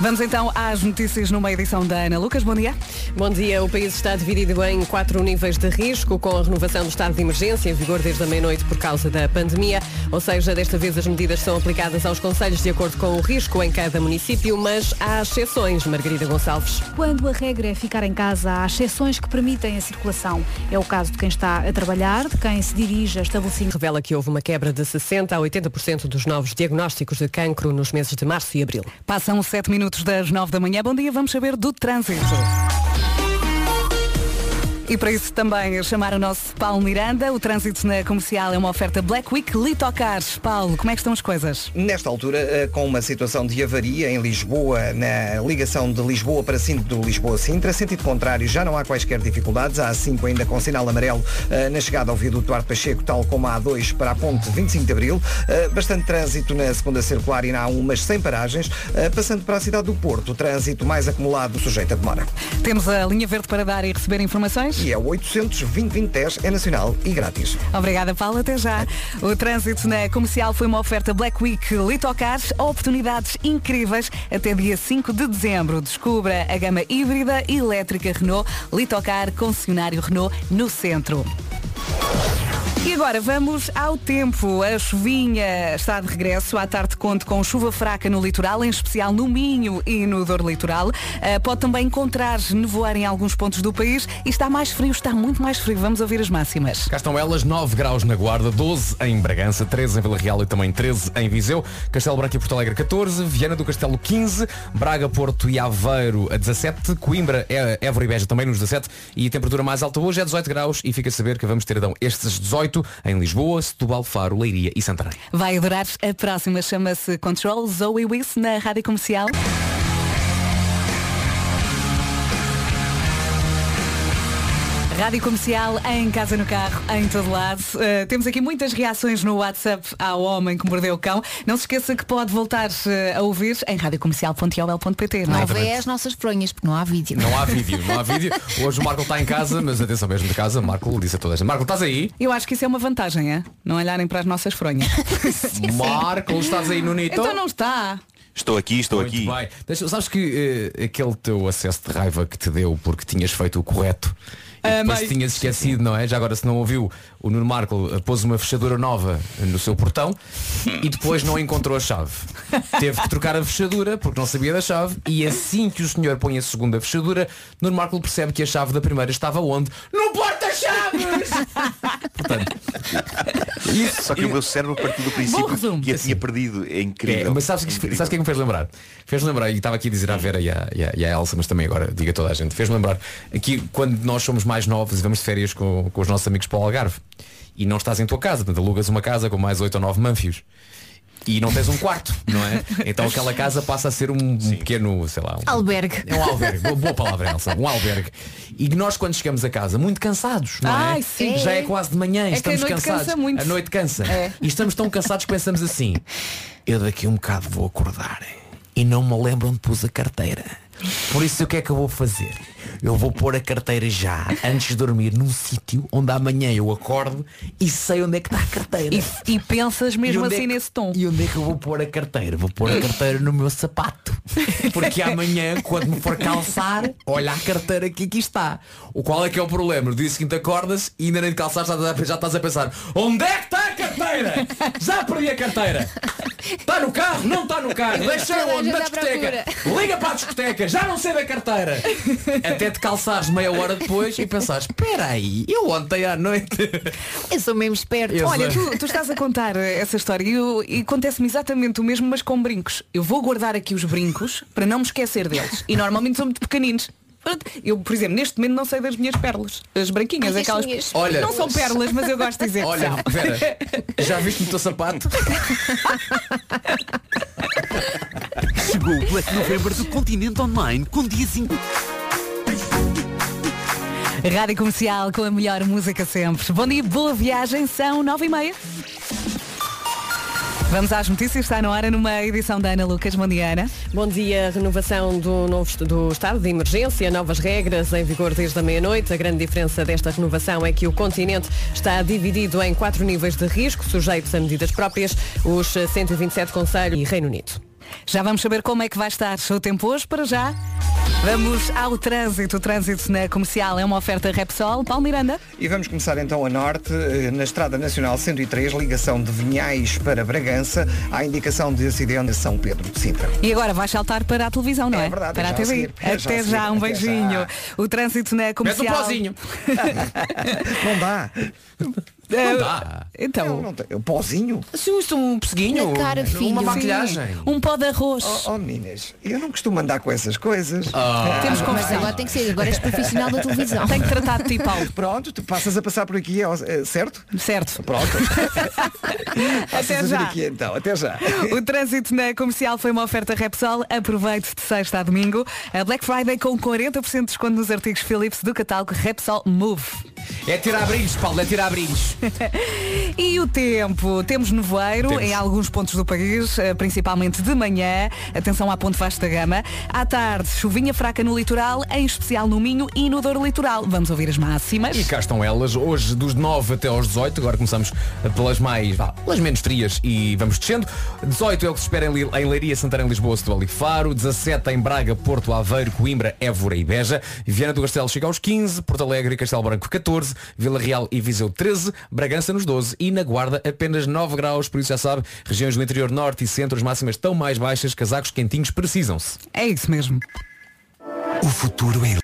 [0.00, 2.42] Vamos então às notícias numa edição da Ana Lucas.
[2.42, 2.74] Bom dia.
[3.14, 3.62] Bom dia.
[3.62, 7.20] O país está dividido em quatro níveis de risco, com a renovação do estado de
[7.20, 9.78] emergência em vigor desde a meia-noite por causa da pandemia.
[10.10, 13.62] Ou seja, desta vez as medidas são aplicadas aos conselhos de acordo com o risco
[13.62, 15.84] em cada município, mas há exceções.
[15.84, 16.80] Margarida Gonçalves.
[16.96, 20.42] Quando a regra é ficar em casa, há exceções que permitem a circulação.
[20.72, 23.74] É o caso de quem está a trabalhar, de quem se dirige a estabelecimentos.
[23.74, 27.92] Revela que houve uma quebra de 60% a 80% dos novos diagnósticos de cancro nos
[27.92, 28.82] meses de março e abril.
[29.04, 30.82] Passam sete minutos das nove da manhã.
[30.82, 32.20] Bom dia, vamos saber do trânsito.
[34.90, 37.32] E para isso também chamar o nosso Paulo Miranda.
[37.32, 40.36] O trânsito na comercial é uma oferta Black Week Litocars.
[40.38, 41.70] Paulo, como é que estão as coisas?
[41.76, 46.58] Nesta altura, eh, com uma situação de avaria em Lisboa, na ligação de Lisboa para
[46.58, 49.78] Sinto do Lisboa-Sintra, sentido contrário, já não há quaisquer dificuldades.
[49.78, 53.46] Há A5 ainda com sinal amarelo eh, na chegada ao viaduto Duarte Pacheco, tal como
[53.46, 55.22] a A2 para a ponte 25 de Abril.
[55.46, 58.68] Eh, Bastante trânsito na segunda circular e na A1, mas sem paragens.
[59.14, 62.26] Passando para a cidade do Porto, o trânsito mais acumulado sujeito a demora.
[62.64, 64.79] Temos a linha verde para dar e receber informações?
[64.82, 65.62] E é 800
[66.42, 67.56] é nacional e grátis.
[67.72, 68.38] Obrigada, Paulo.
[68.38, 68.86] Até já.
[69.20, 72.52] O trânsito na comercial foi uma oferta Black Week Litocars.
[72.58, 75.80] Oportunidades incríveis até dia 5 de dezembro.
[75.80, 78.50] Descubra a gama híbrida e elétrica Renault.
[78.72, 81.24] Litocar, concessionário Renault, no centro.
[82.86, 84.62] E agora vamos ao tempo.
[84.62, 86.56] A chuvinha está de regresso.
[86.56, 90.40] À tarde conto com chuva fraca no litoral, em especial no Minho e no Dor
[90.40, 90.90] Litoral.
[91.20, 95.10] Ah, pode também encontrar nevoar em alguns pontos do país e está mais frio, está
[95.12, 95.76] muito mais frio.
[95.78, 96.88] Vamos ouvir as máximas.
[96.88, 100.46] Cá estão elas, 9 graus na Guarda, 12 em Bragança, 13 em Vila Real e
[100.46, 101.62] também 13 em Viseu,
[101.92, 106.38] Castelo Branco e Porto Alegre 14, Viana do Castelo 15, Braga, Porto e Aveiro a
[106.38, 110.20] 17, Coimbra, É- Évora e Beja também nos 17 e a temperatura mais alta hoje
[110.22, 113.60] é 18 graus e fica a saber que vamos ter então estes 18 em Lisboa,
[113.60, 115.12] Setúbal, Faro, Leiria e Santarém.
[115.32, 115.86] Vai adorar.
[116.02, 119.26] A próxima chama-se Control Zoe Wiss na Rádio Comercial.
[125.00, 127.62] Rádio Comercial, em casa, no carro, em todo lado.
[127.74, 131.22] Uh, temos aqui muitas reações no WhatsApp ao homem que mordeu o cão.
[131.46, 135.26] Não se esqueça que pode voltar uh, a ouvir em radiocomercial.ol.pt.
[135.26, 135.46] Não é?
[135.46, 137.16] vê as nossas fronhas, porque não há vídeo.
[137.18, 138.30] Não há vídeo, não há vídeo.
[138.62, 141.32] Hoje o Marco está em casa, mas atenção mesmo de casa, Marco disse a toda
[141.32, 141.46] a gente.
[141.46, 142.10] Marco, estás aí?
[142.20, 143.42] Eu acho que isso é uma vantagem, é?
[143.64, 144.86] Não olharem para as nossas fronhas.
[145.78, 147.14] Marco, estás aí no Nito?
[147.14, 147.98] então não está.
[148.34, 149.26] Estou aqui, estou Muito aqui.
[149.26, 149.48] bem.
[149.66, 153.58] Deixa, sabes que eh, aquele teu acesso de raiva que te deu porque tinhas feito
[153.58, 154.14] o correto
[154.62, 156.06] Ah, mas- tinhas esquecido, não é?
[156.06, 156.90] Já agora se não ouviu,
[157.20, 160.14] o Nuno Marco eh, pôs uma fechadura nova no seu portão
[160.82, 162.10] e depois não encontrou a chave.
[162.78, 166.16] Teve que trocar a fechadura porque não sabia da chave e assim que o senhor
[166.18, 167.28] põe a segunda fechadura,
[167.60, 169.70] Nuno Marco percebe que a chave da primeira estava onde?
[169.92, 171.30] No porta-chaves!
[172.16, 172.56] Portanto,
[174.02, 176.66] Só que o meu cérebro partiu do princípio que a tinha perdido.
[176.68, 177.26] É incrível.
[177.30, 177.96] É, mas sabes, que, Incrível.
[177.96, 178.68] sabes o que é que me fez lembrar?
[179.06, 181.10] Fez lembrar, e estava aqui a dizer à Vera e à, e à- e à
[181.10, 182.98] Elsa, mas também agora diga a toda a gente, fez lembrar
[183.34, 186.46] aqui quando nós somos mais novos e vamos de férias com, com os nossos amigos
[186.46, 186.96] para o Algarve
[187.56, 190.00] e não estás em tua casa, portanto alugas uma casa com mais oito ou nove
[190.00, 190.42] manfios.
[191.26, 192.62] E não tens um quarto, não é?
[192.86, 196.02] Então aquela casa passa a ser um, um pequeno, sei lá, um, Albergue.
[196.06, 198.10] é um albergue, boa, boa palavra, Elsa, um albergue.
[198.58, 200.74] E nós quando chegamos a casa, muito cansados, não é?
[200.74, 201.36] Ai, sim.
[201.38, 203.02] Já é quase de manhã, É que a estamos noite cansados.
[203.04, 203.42] cansa muito.
[203.42, 204.04] A noite cansa.
[204.10, 204.32] É.
[204.40, 205.94] E estamos tão cansados que pensamos assim,
[206.66, 208.20] eu daqui a um bocado vou acordar
[208.74, 210.44] e não me lembro onde pus a carteira.
[211.12, 212.34] Por isso o que é que eu vou fazer?
[212.82, 217.24] Eu vou pôr a carteira já, antes de dormir, num sítio onde amanhã eu acordo
[217.60, 218.94] e sei onde é que está a carteira.
[218.94, 219.02] E,
[219.34, 220.92] e pensas mesmo E é assim que- nesse tom.
[220.96, 222.36] E onde é que eu vou pôr a carteira?
[222.38, 224.16] Vou pôr a carteira no meu sapato.
[224.72, 228.60] Porque amanhã, quando me for calçar, olha a carteira que aqui está.
[228.94, 229.90] O qual é que é o problema?
[229.90, 232.40] No dia seguinte acordas e ainda nem de calçar já estás a- já estás a
[232.40, 234.46] pensar onde é que está a carteira?
[234.80, 235.90] Já perdi a carteira.
[236.42, 237.28] Está no carro?
[237.28, 237.98] Não está no carro.
[238.06, 238.70] Deixei onde?
[238.70, 239.44] Na discoteca.
[239.78, 240.68] Liga para a discoteca.
[240.68, 241.76] Já não sei da carteira.
[242.44, 246.56] Até te calçares meia hora depois e pensares, espera aí, eu ontem à noite.
[247.30, 248.14] Eu sou mesmo esperto.
[248.14, 251.84] Eu Olha, tu, tu estás a contar essa história e, eu- e acontece-me exatamente o
[251.84, 252.82] mesmo, mas com brincos.
[252.92, 255.64] Eu vou guardar aqui os brincos para não me esquecer deles.
[255.68, 256.90] E normalmente são muito pequeninos.
[257.22, 259.62] Pronto, Eu, por exemplo, neste momento não sei das minhas pérolas.
[259.74, 260.64] As branquinhas, Ai, as aquelas.
[260.66, 262.96] minhas Olha- não são pérolas, mas eu gosto de dizer que Olha, são.
[263.12, 263.38] Vera,
[264.00, 265.08] já viste o teu sapato?
[268.70, 271.46] Chegou o Black November do Continente Online com dias in...
[274.34, 276.52] Rádio Comercial com a melhor música sempre.
[276.52, 278.54] Bom dia, boa viagem, são nove e meia.
[280.70, 283.16] Vamos às notícias, está na hora numa edição da Ana Lucas.
[283.16, 283.68] Bom.
[283.92, 288.62] Bom dia, renovação do, novo, do estado de emergência, novas regras em vigor desde a
[288.62, 289.12] meia-noite.
[289.12, 293.48] A grande diferença desta renovação é que o continente está dividido em quatro níveis de
[293.48, 297.69] risco, sujeitos a medidas próprias, os eh, 127 conselhos e Reino Unido.
[298.06, 300.54] Já vamos saber como é que vai estar o tempo hoje para já.
[301.24, 302.56] Vamos ao trânsito.
[302.56, 304.82] O trânsito na comercial é uma oferta Repsol.
[304.84, 305.38] Paulo Miranda.
[305.58, 310.24] E vamos começar então a norte, eh, na Estrada Nacional 103, ligação de Vinhais para
[310.24, 313.28] Bragança, à indicação de acidente de São Pedro de Sintra.
[313.42, 315.06] E agora vai saltar para a televisão, não é?
[315.06, 315.66] É verdade, para a TV.
[315.66, 317.30] seguir, já a Até seguir, já, um até beijinho.
[317.32, 317.46] já.
[317.76, 318.96] O trânsito na Mete um comercial.
[318.96, 319.34] pozinho.
[320.84, 321.30] Não dá.
[322.32, 323.06] Eh, dá.
[323.18, 323.60] Então.
[323.60, 323.86] Não tem.
[323.96, 324.60] O pozinho?
[324.72, 325.92] Assim, isto é um pesseguinho.
[325.92, 326.48] Na cara, filho.
[326.48, 326.66] Uma Sim.
[326.66, 327.22] maquilhagem.
[327.46, 328.24] Um pó de arroz.
[328.24, 330.88] Oh, oh, meninas, eu não costumo andar com essas coisas.
[330.92, 331.40] Ah.
[331.42, 331.96] Temos que conversar.
[331.96, 333.86] agora tem que ser, agora és profissional da televisão.
[333.86, 334.90] Tenho que tratar de ti, Paulo.
[334.94, 337.24] Pronto, tu passas a passar por aqui, eh, certo?
[337.38, 337.82] Certo.
[337.82, 338.06] Pronto.
[339.72, 340.20] Até já.
[340.20, 341.18] aqui então, até já.
[341.52, 343.84] O trânsito na comercial foi uma oferta Repsol.
[343.88, 345.44] Aproveite de sexta a domingo.
[345.72, 349.82] A Black Friday com 40% de desconto nos artigos Philips do catálogo Repsol Move.
[350.46, 352.16] É tirar brilhos, Paulo, é tirar brilhos.
[352.20, 352.89] ハハハ。
[353.16, 354.22] E o tempo?
[354.24, 355.24] Temos nevoeiro Temos.
[355.24, 358.08] em alguns pontos do país, eh, principalmente de manhã.
[358.34, 359.62] Atenção à Ponte Vasta Gama.
[359.88, 363.84] À tarde, chuvinha fraca no litoral, em especial no Minho e no Douro Litoral.
[363.86, 364.96] Vamos ouvir as máximas.
[364.96, 367.92] E cá estão elas, hoje dos 9 até aos 18, agora começamos
[368.34, 370.86] pelas mais, vá, pelas menos frias e vamos descendo.
[371.22, 374.14] 18 é o que se espera em Leiria, Santana, Lisboa, Setúbal e Faro.
[374.14, 377.22] 17 em Braga, Porto, Aveiro, Coimbra, Évora e Beja.
[377.46, 381.20] Viana do Castelo chega aos 15, Porto Alegre e Castelo Branco 14, Vila Real e
[381.20, 385.22] Viseu 13, Bragança nos 12 e na Guarda apenas 9 graus, por isso já sabe,
[385.44, 389.38] regiões do interior norte e centro, as máximas tão mais baixas, casacos quentinhos precisam-se.
[389.52, 390.20] É isso mesmo.
[391.42, 392.19] O futuro é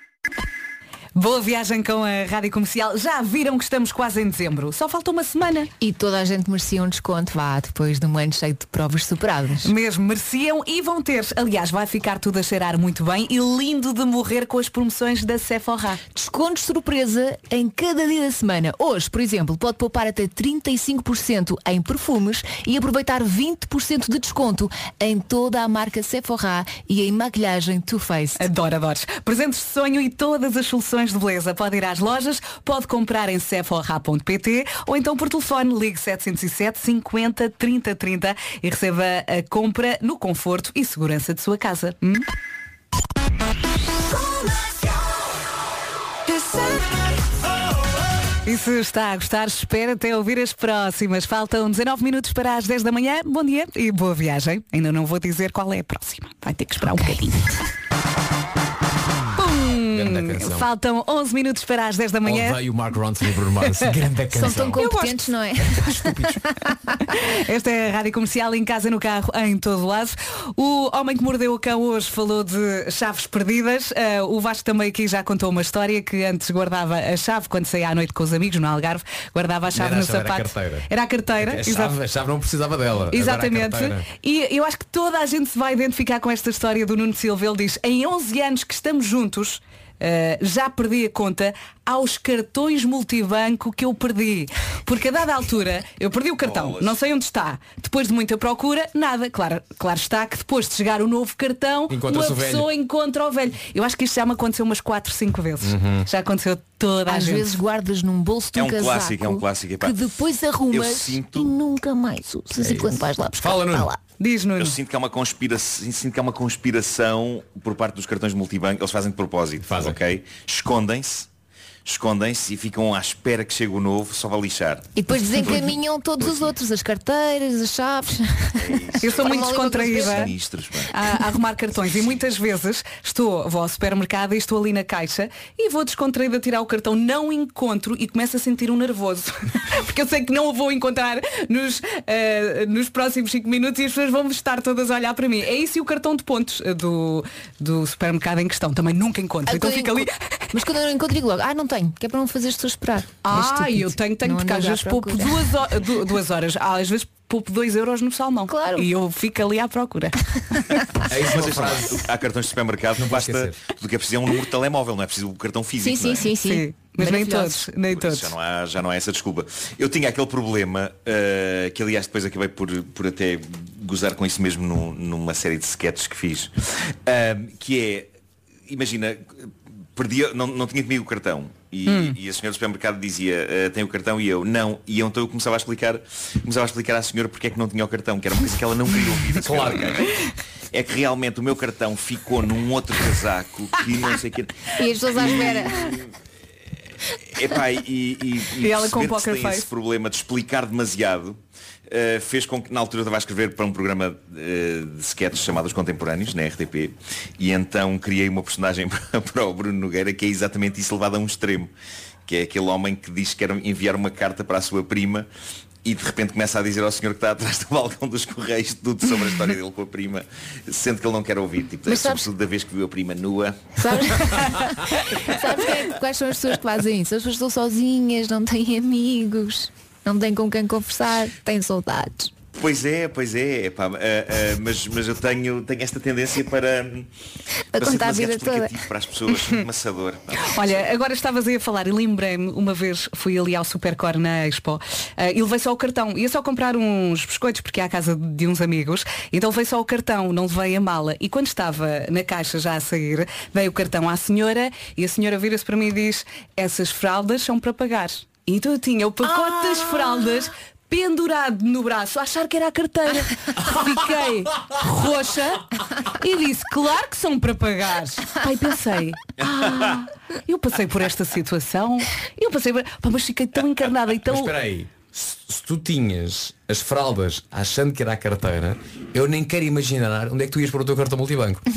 [1.19, 2.95] Boa viagem com a Rádio Comercial.
[2.95, 4.71] Já viram que estamos quase em dezembro.
[4.71, 5.67] Só falta uma semana.
[5.81, 9.03] E toda a gente merecia um desconto, vá, depois de um ano cheio de provas
[9.03, 9.65] superadas.
[9.65, 11.25] Mesmo mereciam e vão ter.
[11.35, 15.25] Aliás, vai ficar tudo a cheirar muito bem e lindo de morrer com as promoções
[15.25, 15.99] da Sephora.
[16.13, 18.71] Descontos surpresa em cada dia da semana.
[18.77, 25.19] Hoje, por exemplo, pode poupar até 35% em perfumes e aproveitar 20% de desconto em
[25.19, 28.37] toda a marca Sephora e em maquilhagem Too Faced.
[28.39, 28.99] Adoro, adoro.
[29.25, 31.53] Presentes de sonho e todas as soluções de beleza.
[31.53, 37.49] Pode ir às lojas, pode comprar em sephora.pt ou então por telefone ligue 707 50
[37.49, 41.95] 30 30 e receba a compra no conforto e segurança de sua casa.
[42.01, 42.13] Hum?
[48.47, 51.25] E se está a gostar, espera até ouvir as próximas.
[51.25, 53.19] Faltam 19 minutos para as 10 da manhã.
[53.25, 54.63] Bom dia e boa viagem.
[54.71, 56.29] Ainda não vou dizer qual é a próxima.
[56.41, 57.33] Vai ter que esperar um bocadinho.
[60.39, 60.59] Canção.
[60.59, 62.51] Faltam 11 minutos para as 10 da manhã.
[62.51, 63.79] Odeio o Mark Ronson e Bruno Mars.
[63.93, 64.51] Grande São canção.
[64.51, 65.53] tão competentes, não é?
[67.47, 70.09] Esta é a Rádio Comercial em casa, no carro, em todo lado.
[70.55, 73.93] O homem que mordeu o cão hoje falou de chaves perdidas.
[73.95, 77.65] Ah, o Vasco também aqui já contou uma história que antes guardava a chave quando
[77.65, 80.17] saía à noite com os amigos no Algarve, guardava a chave Era a no chave,
[80.19, 80.53] era a sapato.
[80.53, 80.83] carteira.
[80.89, 81.59] Era a carteira.
[81.59, 83.09] A chave, a chave não precisava dela.
[83.11, 83.77] A Exatamente.
[84.23, 87.13] E eu acho que toda a gente se vai identificar com esta história do Nuno
[87.13, 87.45] Silva.
[87.45, 89.61] Ele diz, em 11 anos que estamos juntos,
[89.99, 91.53] eh, já perdi a conta
[91.85, 94.45] aos cartões multibanco que eu perdi.
[94.85, 97.59] Porque a dada altura, eu perdi o cartão, não sei onde está.
[97.81, 99.29] Depois de muita procura, nada.
[99.29, 102.35] Claro, claro está que depois de chegar o novo cartão, uma o velho.
[102.35, 103.53] pessoa encontra o velho.
[103.73, 105.73] Eu acho que isto já me aconteceu umas 4, 5 vezes.
[105.73, 106.05] Uhum.
[106.05, 107.35] Já aconteceu toda a Às gente.
[107.35, 109.87] vezes guardas num bolso do É um casaco clássico, é um clássico, epá.
[109.87, 112.69] que depois arrumas sinto- e nunca mais usas.
[112.69, 113.85] É e quando vais lá buscar, Fala, Nuno.
[113.85, 113.97] lá.
[114.19, 114.59] Diz, Nuno.
[114.59, 118.33] Eu sinto que há uma conspiração, sinto que há uma conspiração por parte dos cartões
[118.33, 118.81] multibanco.
[118.81, 119.91] Eles fazem de propósito, Fazem.
[119.91, 120.23] ok?
[120.45, 121.27] Escondem-se,
[121.87, 124.81] escondem-se e ficam à espera que chegue o novo só para lixar.
[124.93, 128.19] E depois desencaminham todos os outros, as carteiras, as chaves.
[129.01, 130.25] Eu sou muito descontraída.
[130.93, 134.83] A, a arrumar cartões e muitas vezes estou, vou ao supermercado e estou ali na
[134.83, 139.33] caixa e vou descontraída tirar o cartão, não encontro e começo a sentir um nervoso.
[139.85, 143.85] Porque eu sei que não o vou encontrar nos, eh, nos próximos 5 minutos e
[143.85, 145.39] as pessoas vão estar todas a olhar para mim.
[145.39, 147.23] É isso e o cartão de pontos eh, do,
[147.57, 148.73] do supermercado em questão.
[148.73, 149.53] Também nunca encontro.
[149.53, 150.05] Ah, Então fica ali.
[150.53, 152.49] Mas quando eu não encontro digo logo, ah não tenho, que é para não fazer
[152.49, 152.99] as pessoas esperar.
[153.01, 153.79] É Ah, estúpido.
[153.79, 156.55] eu tenho, tenho, Não porque às andas à vezes poupo duas, ho- du- duas horas.
[156.59, 158.47] Ah, às vezes poupo 2 euros no salmão.
[158.47, 158.81] Claro.
[158.81, 160.09] E eu fico ali à procura.
[161.09, 162.01] É isso Mas frase.
[162.07, 163.51] há cartões de supermercado, não basta.
[163.77, 165.95] Tudo que é preciso é um número de telemóvel, não é preciso o cartão físico.
[165.97, 166.15] Sim, é?
[166.15, 166.49] sim, sim, sim.
[166.67, 168.19] Sim, mas nem todos, nem Por todos.
[168.19, 169.45] Já não, há, já não há essa desculpa.
[169.79, 173.39] Eu tinha aquele problema, eh, que aliás depois acabei por, por até
[173.83, 176.51] gozar com isso mesmo num- numa série de sketches que fiz,
[177.05, 178.07] ah, que é,
[178.69, 179.15] imagina,
[179.95, 181.49] perdia, não, não tinha comigo o cartão.
[181.71, 182.13] E, Hum.
[182.15, 184.79] e a senhora do supermercado dizia, "Ah, tem o cartão e eu, não.
[184.87, 185.99] E eu, então eu começava a explicar,
[186.41, 188.39] começava a explicar à senhora porque é que não tinha o cartão, que era uma
[188.41, 189.41] coisa que ela não queria ouvir.
[189.43, 189.77] Claro.
[190.73, 194.41] É que realmente o meu cartão ficou num outro casaco que não sei o que.
[194.79, 195.65] E as pessoas à espera.
[197.39, 199.57] Epá, e, e, E ela com perceber que poker face.
[199.59, 201.37] esse problema de explicar demasiado
[201.89, 205.43] eh, fez com que na altura estava a escrever para um programa eh, de sketches
[205.43, 206.91] chamado Os Contemporâneos, na RTP,
[207.39, 211.15] e então criei uma personagem para, para o Bruno Nogueira que é exatamente isso levado
[211.15, 211.69] a um extremo,
[212.25, 215.25] que é aquele homem que diz que quer enviar uma carta para a sua prima
[215.85, 218.73] e de repente começa a dizer ao senhor que está atrás do balcão dos correios
[218.73, 220.25] tudo sobre a história dele com a prima,
[220.69, 221.63] sendo que ele não quer ouvir.
[221.63, 223.55] Tipo, Mas é sabes- sobretudo da vez que viu a prima nua.
[223.77, 224.05] Sabes,
[225.41, 227.15] Sabes quem é- quais são as pessoas que fazem isso?
[227.15, 229.71] As pessoas estão sozinhas, não têm amigos.
[230.07, 232.31] Não tem com quem conversar, tem saudades.
[232.61, 236.89] Pois é, pois é, epá, ah, ah, mas, mas eu tenho, tenho esta tendência para,
[237.69, 238.51] para ser contar a vida toda.
[238.51, 240.13] explicativo para as pessoas, maçador.
[240.25, 240.33] pá.
[240.61, 244.47] Olha, agora estavas aí a falar e lembrei-me, uma vez fui ali ao Supercore na
[244.47, 244.79] Expo
[245.17, 246.17] eh, e levei só o cartão.
[246.17, 249.03] Ia só comprar uns biscoitos porque é à casa de uns amigos.
[249.31, 251.17] Então levei só o cartão, não levei a mala.
[251.19, 255.07] E quando estava na caixa já a sair, dei o cartão à senhora e a
[255.09, 258.09] senhora vira-se para mim e diz, essas fraldas são para pagar.
[258.47, 260.49] E então eu tinha o pacote das fraldas
[260.89, 263.21] pendurado no braço, a achar que era a carteira.
[263.21, 265.65] Fiquei roxa
[266.23, 268.05] e disse, claro que são para pagar.
[268.45, 270.05] Aí pensei, ah,
[270.47, 271.97] eu passei por esta situação,
[272.39, 272.83] eu passei por...
[272.83, 274.35] Pá, mas fiquei tão encarnada e tão.
[274.35, 274.87] Mas espera aí,
[275.17, 278.77] se, tu tinhas as fraldas achando que era a carteira,
[279.13, 281.59] eu nem quero imaginar onde é que tu ias para o teu cartão multibanco.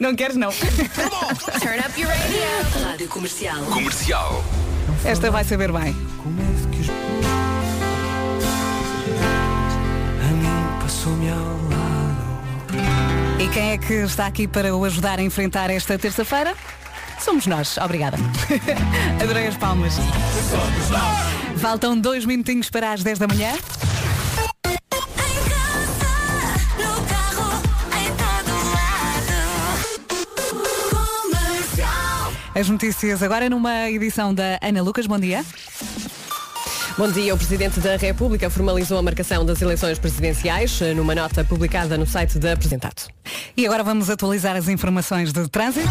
[0.00, 0.50] não queres não.
[0.50, 2.40] Turn up your radio.
[2.84, 3.62] Rádio Comercial.
[3.66, 4.42] Comercial.
[5.04, 5.94] Esta vai saber bem.
[13.38, 16.54] E quem é que está aqui para o ajudar a enfrentar esta terça-feira?
[17.18, 18.16] Somos nós, obrigada.
[19.22, 19.94] Adorei as palmas.
[21.58, 23.52] Faltam dois minutinhos para as 10 da manhã.
[32.54, 35.06] As notícias agora numa edição da Ana Lucas.
[35.06, 35.44] Bom dia.
[36.96, 37.34] Bom dia.
[37.34, 42.06] O Presidente da República formalizou a marcação das eleições presidenciais eh, numa nota publicada no
[42.06, 43.08] site da Apresentado.
[43.54, 45.86] E agora vamos atualizar as informações de trânsito.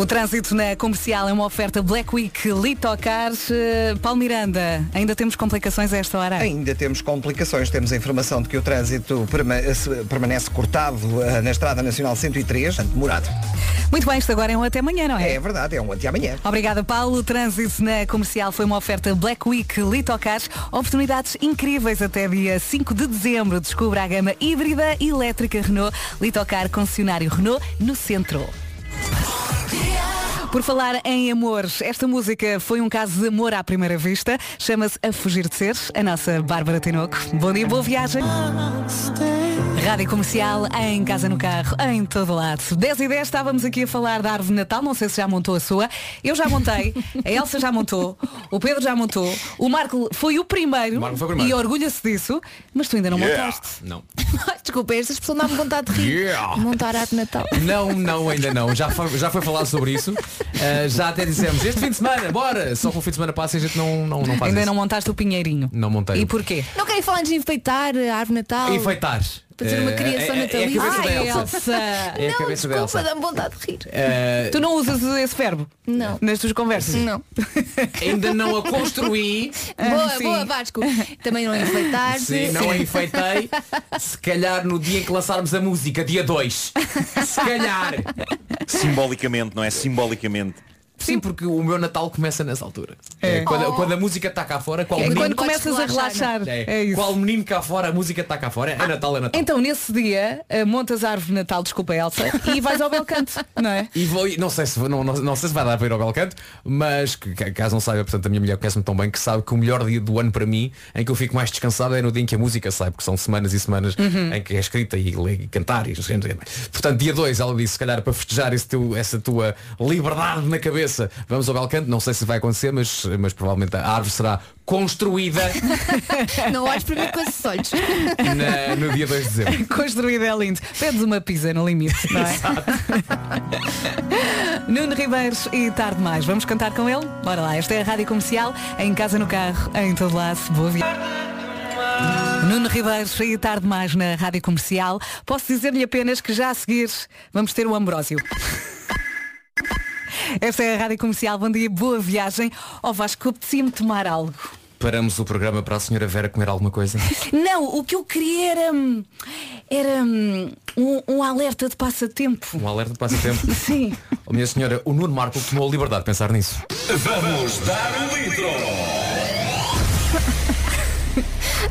[0.00, 3.32] O trânsito na comercial é uma oferta Black Week Litocar.
[3.50, 6.36] Eh, Paulo Miranda, ainda temos complicações a esta hora?
[6.38, 7.68] Ainda temos complicações.
[7.68, 9.28] Temos a informação de que o trânsito
[9.74, 13.28] se- permanece cortado eh, na Estrada Nacional 103, portanto, demorado.
[13.92, 15.34] Muito bem, isto agora é um até amanhã, não é?
[15.34, 16.36] É verdade, é um até amanhã.
[16.42, 17.18] Obrigada, Paulo.
[17.18, 20.48] O trânsito na comercial foi uma oferta Black Week Litocars.
[20.72, 23.60] Oportunidades incríveis até dia 5 de dezembro.
[23.60, 25.94] Descubra a gama híbrida elétrica Renault.
[26.22, 28.48] Litocar concessionário Renault no centro.
[30.50, 34.36] Por falar em amores, esta música foi um caso de amor à primeira vista.
[34.58, 37.16] Chama-se A Fugir de Seres, a nossa Bárbara Tinoco.
[37.34, 38.22] Bom dia, boa viagem.
[39.84, 42.62] Rádio Comercial, em casa, no carro, em todo lado.
[42.76, 45.26] 10 e 10 estávamos aqui a falar da árvore de Natal, não sei se já
[45.26, 45.88] montou a sua.
[46.22, 46.94] Eu já montei,
[47.24, 48.16] a Elsa já montou,
[48.50, 51.50] o Pedro já montou, o Marco foi o primeiro, Marco foi o primeiro.
[51.50, 52.40] e orgulha-se disso,
[52.74, 53.44] mas tu ainda não Yeah.
[53.46, 53.84] montaste.
[53.84, 54.02] Não.
[54.62, 56.16] Desculpa, estas pessoas dão-me vontade de rir.
[56.26, 56.56] Yeah.
[56.56, 57.44] Montar árvore de Natal.
[57.62, 58.74] Não, não, ainda não.
[58.74, 60.12] Já foi, já foi falado sobre isso.
[60.12, 62.74] Uh, já até dissemos, este fim de semana, bora!
[62.76, 64.60] Só que o fim de semana passa e a gente não, não, não faz ainda
[64.60, 64.66] isso.
[64.66, 65.68] não montaste o pinheirinho.
[65.72, 66.20] Não montei.
[66.20, 66.64] E porquê?
[66.76, 68.74] Não querem falar antes de enfeitar a árvore de Natal?
[68.74, 69.20] Enfeitar.
[69.60, 70.80] Fazer uma Eh, criação é- é- natalícia.
[70.80, 71.72] É a Elsa.
[71.76, 73.78] É a não, cabeça desculpa, dá-me vontade de rir.
[73.92, 75.68] Eh, Tu não usas esse verbo?
[75.86, 76.18] Não.
[76.22, 76.94] Nas tuas conversas?
[76.94, 77.22] Não.
[78.00, 79.52] ainda não a construí.
[79.78, 80.22] boa, sim.
[80.24, 80.80] boa, Vasco.
[81.22, 82.18] Também não enfeitar.
[82.18, 83.50] Sim, não a enfeitei.
[83.98, 86.72] Se calhar no dia em que lançarmos a música, dia 2.
[87.26, 87.94] Se calhar.
[88.66, 89.70] Simbolicamente, não é?
[89.70, 90.54] Simbolicamente.
[91.00, 92.94] Sim, porque o meu Natal começa nessa altura.
[93.20, 93.38] É.
[93.38, 93.72] É, quando, Oh.
[93.72, 96.42] quando a música está cá fora, qual É menino, quando começas a relaxar.
[96.46, 96.94] É, É isso.
[96.94, 98.72] qual menino cá fora, a música está cá fora.
[98.72, 99.40] É Natal, é Natal.
[99.40, 102.24] Então, nesse dia, eh, montas a árvore de Natal, desculpa Elsa,
[102.54, 103.88] e vais ao Belcanto, não é?
[103.94, 105.98] E vou, não sei se não, não, não sei se vai dar para ir ao
[105.98, 109.42] Belcanto, mas que, caso não saiba, portanto a minha mulher conhece-me tão bem que sabe
[109.42, 112.02] que o melhor dia do ano para mim, em que eu fico mais descansado, é
[112.02, 114.34] no dia em que a música sai, porque são semanas e semanas Uhum.
[114.34, 115.94] em que é escrita e, e cantar e.
[116.72, 120.58] Portanto, dia 2, ela disse, se calhar para festejar esse teu, essa tua liberdade na
[120.58, 120.89] cabeça,
[121.28, 125.40] vamos ao Belcanto, não sei se vai acontecer, mas, mas provavelmente a árvore será construída
[126.52, 127.70] Não olhes para mim com esses olhos.
[128.36, 129.66] na- no dia 2 de dezembro.
[129.74, 130.60] Construído é lindo.
[130.78, 132.38] Pedes uma pizza no limite, não é?
[134.68, 136.24] Nuno Ribeiros e tarde mais.
[136.24, 137.04] Vamos cantar com ele?
[137.24, 140.38] Bora lá, esta é a Rádio Comercial, em casa, no carro, em todo lado.
[140.52, 141.00] Boa viagem.
[142.48, 145.00] Nuno Ribeiros e tarde mais na Rádio Comercial.
[145.26, 146.88] Posso dizer-lhe apenas que já a seguir
[147.32, 148.18] vamos ter o Ambrósio.
[150.40, 151.38] Esta é a Rádio Comercial.
[151.38, 152.50] Bom dia, boa viagem.
[152.82, 154.34] Ó Vasco, apetecia-me tomar algo.
[154.78, 156.98] Paramos o programa para a senhora Vera comer alguma coisa.
[157.32, 158.72] Não, o que eu queria era,
[159.68, 162.46] era hum, um, um alerta de passatempo.
[162.54, 163.46] Um alerta de passatempo.
[163.54, 163.94] Sim.
[164.24, 166.62] Oh, minha senhora, o Nuno Marco tomou a liberdade de pensar nisso.
[166.88, 169.19] Vamos dar um litro.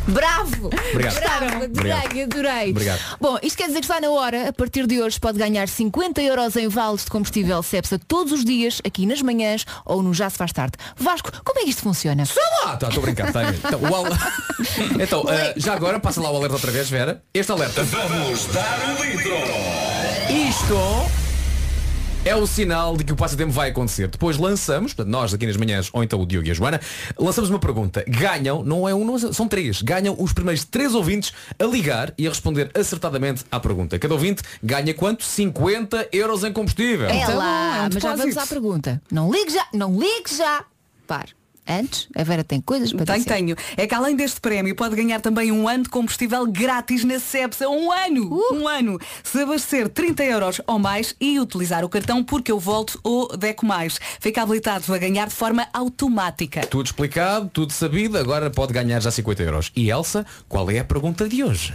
[0.08, 0.68] Bravo!
[0.94, 1.16] Obrigado.
[1.20, 2.22] Bravo, adorei, Obrigado.
[2.24, 2.70] adorei.
[2.72, 3.00] Obrigado.
[3.20, 6.22] Bom, isto quer dizer que está na hora, a partir de hoje pode ganhar 50
[6.22, 10.30] euros em vales de combustível Cepsa todos os dias, aqui nas manhãs ou no Já
[10.30, 10.74] se faz tarde.
[10.96, 12.24] Vasco, como é que isto funciona?
[12.64, 14.06] Ah, tá, estou a brincar, tá, então, o al-
[15.00, 17.24] então ah, já agora, passa lá o alerta outra vez, Vera.
[17.34, 17.84] Este alerta.
[17.84, 19.34] Vamos dar um litro.
[20.50, 21.29] Isto
[22.26, 24.08] é o sinal de que o passatempo vai acontecer.
[24.08, 26.80] Depois lançamos, portanto, nós aqui nas manhãs, ou então o Diogo e a Joana,
[27.18, 28.04] lançamos uma pergunta.
[28.08, 29.82] Ganham, não é um, não é- são três.
[29.82, 33.98] Ganham os primeiros três ouvintes a ligar e a responder acertadamente à pergunta.
[33.98, 35.24] Cada ouvinte ganha quanto?
[35.24, 37.08] 50 euros em combustível.
[37.08, 39.02] É Então, lá, é um mas já vamos à pergunta.
[39.12, 40.66] Não ligue já, não ligue já.
[41.08, 41.28] Par.
[41.70, 43.30] Antes, a Vera tem coisas para Tenho, dizer.
[43.36, 43.56] tenho.
[43.78, 47.70] É que além deste prémio pode ganhar também um ano de combustível grátis na Cepsa.
[47.70, 48.34] Um ano!
[48.34, 48.56] Uh!
[48.56, 49.00] Um ano!
[49.24, 53.66] Se abastecer 30 euros ou mais e utilizar o cartão Porque Eu Volto ou Deco
[53.66, 54.00] Mais.
[54.20, 56.66] Fica habilitado a ganhar de forma automática.
[56.66, 59.72] Tudo explicado, tudo sabido, agora pode ganhar já 50 euros.
[59.76, 61.74] E Elsa, qual é a pergunta de hoje?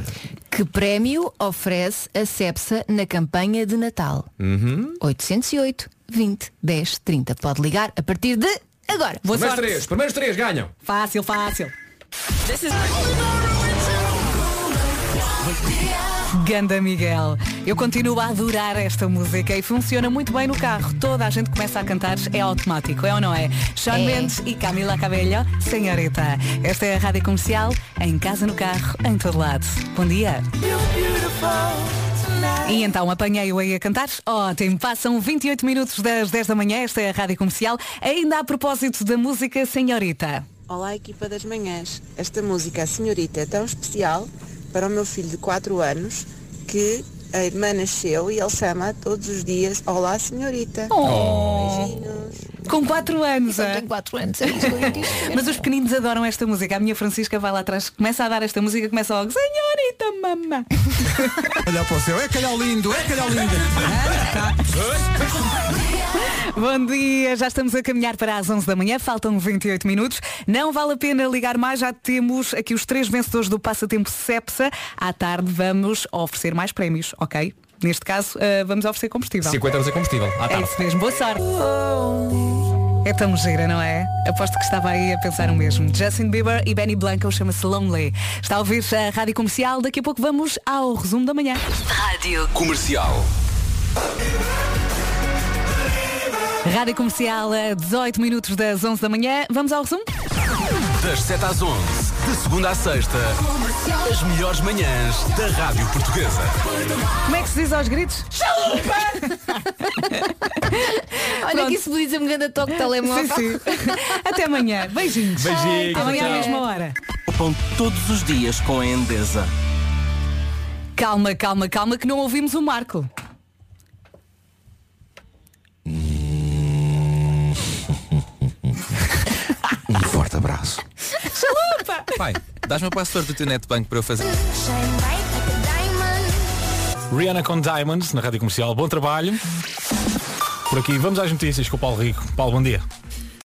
[0.51, 4.25] Que prémio oferece a Cepsa na campanha de Natal?
[4.41, 4.95] Uhum.
[5.01, 7.35] 808 20 10 30.
[7.37, 8.49] Pode ligar a partir de
[8.89, 9.21] agora.
[9.25, 9.61] Boa primeiros sorte.
[9.61, 10.69] três, primeiros três ganham.
[10.83, 11.71] Fácil, fácil.
[16.47, 17.39] Ganda Miguel.
[17.67, 20.93] Eu continuo a adorar esta música e funciona muito bem no carro.
[20.95, 23.49] Toda a gente começa a cantar, é automático, é ou não é?
[23.77, 24.07] Sean É.
[24.07, 26.39] Mendes e Camila Cabello, senhorita.
[26.63, 29.67] Esta é a Rádio Comercial, em casa, no carro, em todo lado.
[29.97, 30.43] Bom dia.
[32.69, 34.09] E então apanhei-o aí a cantar.
[34.27, 37.79] Ótimo, passam 28 minutos das 10 da manhã, esta é a Rádio Comercial.
[38.01, 40.45] Ainda a propósito da música Senhorita.
[40.69, 42.03] Olá, equipa das manhãs.
[42.17, 44.27] Esta música, Senhorita, é tão especial
[44.73, 46.27] para o meu filho de 4 anos
[46.67, 47.05] que
[47.35, 50.87] a irmã nasceu e ele chama todos os dias Olá, Senhorita.
[50.91, 51.89] Oh.
[52.71, 53.75] Com 4 anos, é?
[53.75, 54.39] Tenho 4 anos.
[55.35, 56.77] Mas os pequeninos adoram esta música.
[56.77, 60.65] A minha Francisca vai lá atrás, começa a dar esta música, começa logo, senhorita mamã.
[61.69, 63.55] Olhar para o céu, é calhau lindo, é calhau lindo.
[66.57, 70.21] Bom dia, já estamos a caminhar para as 11 da manhã, faltam 28 minutos.
[70.47, 74.71] Não vale a pena ligar mais, já temos aqui os três vencedores do Passatempo Cepsa.
[74.97, 77.53] À tarde vamos oferecer mais prémios, ok?
[77.83, 79.51] Neste caso, eh, vamos oferecer combustível.
[79.51, 80.27] 50 euros em combustível.
[80.41, 80.65] À É tarde.
[80.65, 81.43] isso mesmo, boa sorte.
[83.05, 84.07] É tão gira, não é?
[84.27, 85.95] Aposto que estava aí a pensar o mesmo.
[85.95, 88.15] Justin Bieber e Benny Blanco chama-se Lonely.
[88.43, 91.55] Está a ouvir a Rádio Comercial, daqui a pouco vamos ao resumo da manhã.
[91.87, 93.23] Rádio Comercial.
[96.73, 99.45] Rádio Comercial a 18 minutos das 11 da manhã.
[99.51, 100.03] Vamos ao resumo?
[101.05, 101.79] Das 7 às 11,
[102.27, 103.19] de segunda à sexta,
[104.11, 106.41] as melhores manhãs da Rádio Portuguesa.
[107.25, 108.25] Como é que se diz aos gritos?
[111.45, 113.37] Olha que isso me diz a grande toque de telemóvel.
[113.37, 113.61] Sim, sim.
[114.25, 114.89] Até amanhã.
[114.89, 115.43] Beijinhos.
[115.43, 116.01] Beijinhos.
[116.01, 116.95] Amanhã à mesma hora.
[117.37, 119.47] Pão todos os dias com a Endesa.
[120.97, 123.07] Calma, calma, calma que não ouvimos o Marco.
[129.87, 130.81] Um forte abraço.
[132.17, 132.33] Pai,
[132.67, 134.25] dás-me a password do teu netbank para eu fazer.
[137.17, 138.75] Rihanna com Diamonds na Rádio Comercial.
[138.75, 139.39] Bom trabalho.
[140.69, 142.23] Por aqui, vamos às notícias com o Paulo Rico.
[142.33, 142.83] Paulo, bom dia.